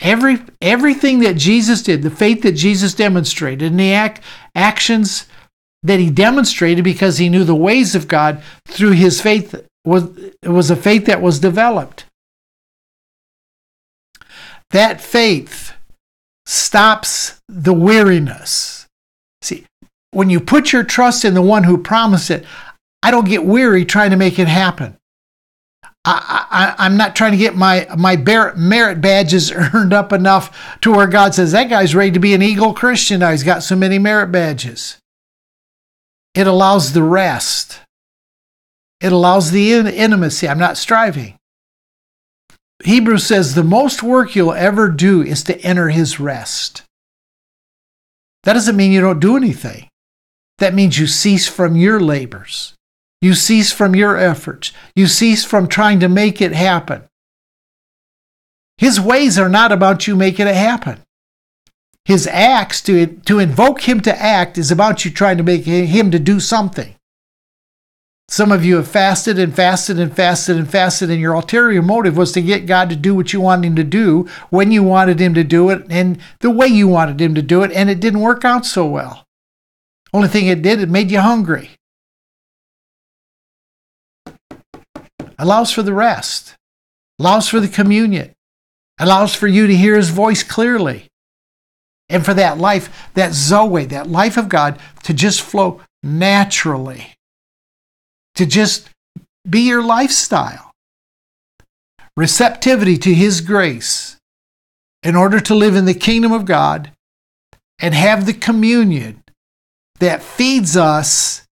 [0.00, 4.22] Every, everything that Jesus did, the faith that Jesus demonstrated, and the act,
[4.54, 5.26] actions
[5.82, 10.08] that he demonstrated because he knew the ways of God through his faith was,
[10.44, 12.06] was a faith that was developed.
[14.70, 15.72] That faith
[16.46, 18.86] stops the weariness.
[19.42, 19.66] See,
[20.12, 22.44] when you put your trust in the one who promised it,
[23.02, 24.96] I don't get weary trying to make it happen.
[26.04, 31.06] I, am not trying to get my, my merit badges earned up enough to where
[31.06, 33.30] God says, that guy's ready to be an Eagle Christian now.
[33.30, 34.96] He's got so many merit badges.
[36.34, 37.80] It allows the rest,
[39.00, 40.48] it allows the intimacy.
[40.48, 41.36] I'm not striving.
[42.84, 46.82] Hebrews says the most work you'll ever do is to enter his rest.
[48.44, 49.88] That doesn't mean you don't do anything.
[50.58, 52.74] That means you cease from your labors.
[53.20, 54.72] You cease from your efforts.
[54.94, 57.02] You cease from trying to make it happen.
[58.78, 61.00] His ways are not about you making it happen.
[62.06, 66.10] His acts, to, to invoke him to act, is about you trying to make him
[66.10, 66.94] to do something.
[68.30, 72.16] Some of you have fasted and fasted and fasted and fasted, and your ulterior motive
[72.16, 75.20] was to get God to do what you wanted Him to do, when you wanted
[75.20, 77.98] Him to do it, and the way you wanted Him to do it, and it
[77.98, 79.26] didn't work out so well.
[80.12, 81.70] Only thing it did, it made you hungry.
[85.40, 86.54] Allows for the rest,
[87.18, 88.32] allows for the communion,
[88.98, 91.08] allows for you to hear His voice clearly,
[92.08, 97.14] and for that life, that Zoe, that life of God, to just flow naturally
[98.40, 98.88] to just
[99.48, 100.72] be your lifestyle.
[102.16, 104.16] Receptivity to His grace
[105.02, 106.90] in order to live in the kingdom of God
[107.78, 109.22] and have the communion
[109.98, 111.46] that feeds us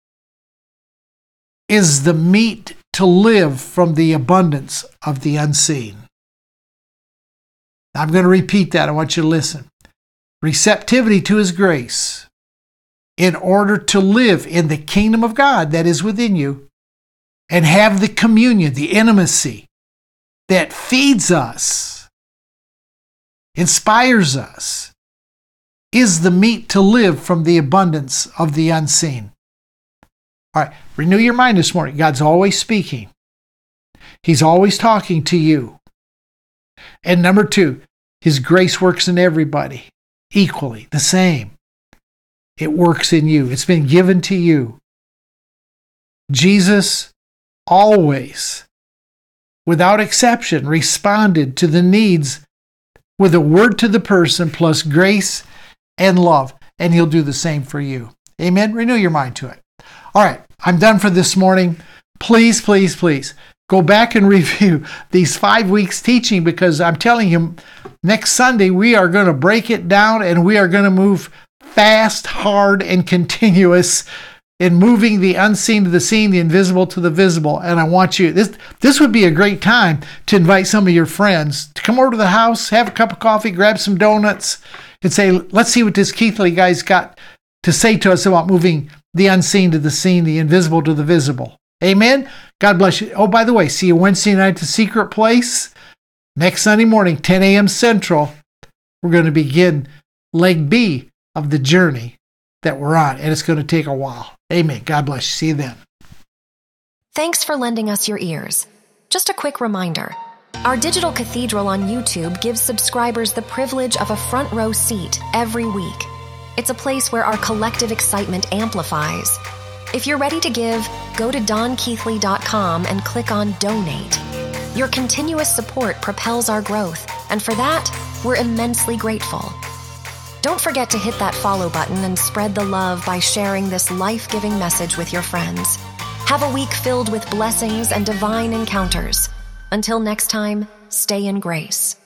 [1.68, 5.96] is the meat to live from the abundance of the unseen.
[7.94, 8.88] I'm going to repeat that.
[8.88, 9.68] I want you to listen.
[10.42, 12.26] receptivity to His grace
[13.16, 16.68] in order to live in the kingdom of God that is within you
[17.48, 19.66] and have the communion, the intimacy
[20.48, 22.08] that feeds us,
[23.54, 24.92] inspires us,
[25.92, 29.30] is the meat to live from the abundance of the unseen.
[30.54, 31.96] All right, renew your mind this morning.
[31.96, 33.10] God's always speaking,
[34.22, 35.78] He's always talking to you.
[37.02, 37.82] And number two,
[38.20, 39.88] His grace works in everybody
[40.32, 41.52] equally, the same.
[42.56, 44.78] It works in you, it's been given to you.
[46.30, 47.10] Jesus
[47.66, 48.64] always,
[49.66, 52.40] without exception, responded to the needs
[53.18, 55.42] with a word to the person plus grace
[55.98, 58.10] and love, and He'll do the same for you.
[58.40, 58.72] Amen.
[58.72, 59.60] Renew your mind to it.
[60.16, 61.76] All right, I'm done for this morning.
[62.20, 63.34] Please, please, please
[63.68, 67.56] go back and review these five weeks teaching because I'm telling you,
[68.04, 71.30] next Sunday we are going to break it down and we are going to move
[71.60, 74.04] fast, hard, and continuous
[74.60, 77.58] in moving the unseen to the seen, the invisible to the visible.
[77.58, 80.94] And I want you this this would be a great time to invite some of
[80.94, 83.98] your friends to come over to the house, have a cup of coffee, grab some
[83.98, 84.62] donuts,
[85.02, 87.18] and say, let's see what this Keathley guy's got
[87.64, 91.04] to say to us about moving the unseen to the seen, the invisible to the
[91.04, 91.56] visible.
[91.82, 92.30] Amen.
[92.60, 93.12] God bless you.
[93.14, 95.72] Oh, by the way, see you Wednesday night at the secret place.
[96.36, 97.68] Next Sunday morning, 10 a.m.
[97.68, 98.34] Central,
[99.02, 99.88] we're going to begin
[100.32, 102.16] leg B of the journey
[102.62, 104.34] that we're on, and it's going to take a while.
[104.52, 104.82] Amen.
[104.84, 105.32] God bless you.
[105.32, 105.76] See you then.
[107.14, 108.66] Thanks for lending us your ears.
[109.10, 110.14] Just a quick reminder
[110.64, 115.66] our digital cathedral on YouTube gives subscribers the privilege of a front row seat every
[115.66, 116.13] week.
[116.56, 119.38] It's a place where our collective excitement amplifies.
[119.92, 124.18] If you're ready to give, go to donkeathley.com and click on Donate.
[124.76, 127.90] Your continuous support propels our growth, and for that,
[128.24, 129.52] we're immensely grateful.
[130.42, 134.28] Don't forget to hit that follow button and spread the love by sharing this life
[134.28, 135.76] giving message with your friends.
[136.26, 139.28] Have a week filled with blessings and divine encounters.
[139.72, 141.96] Until next time, stay in grace.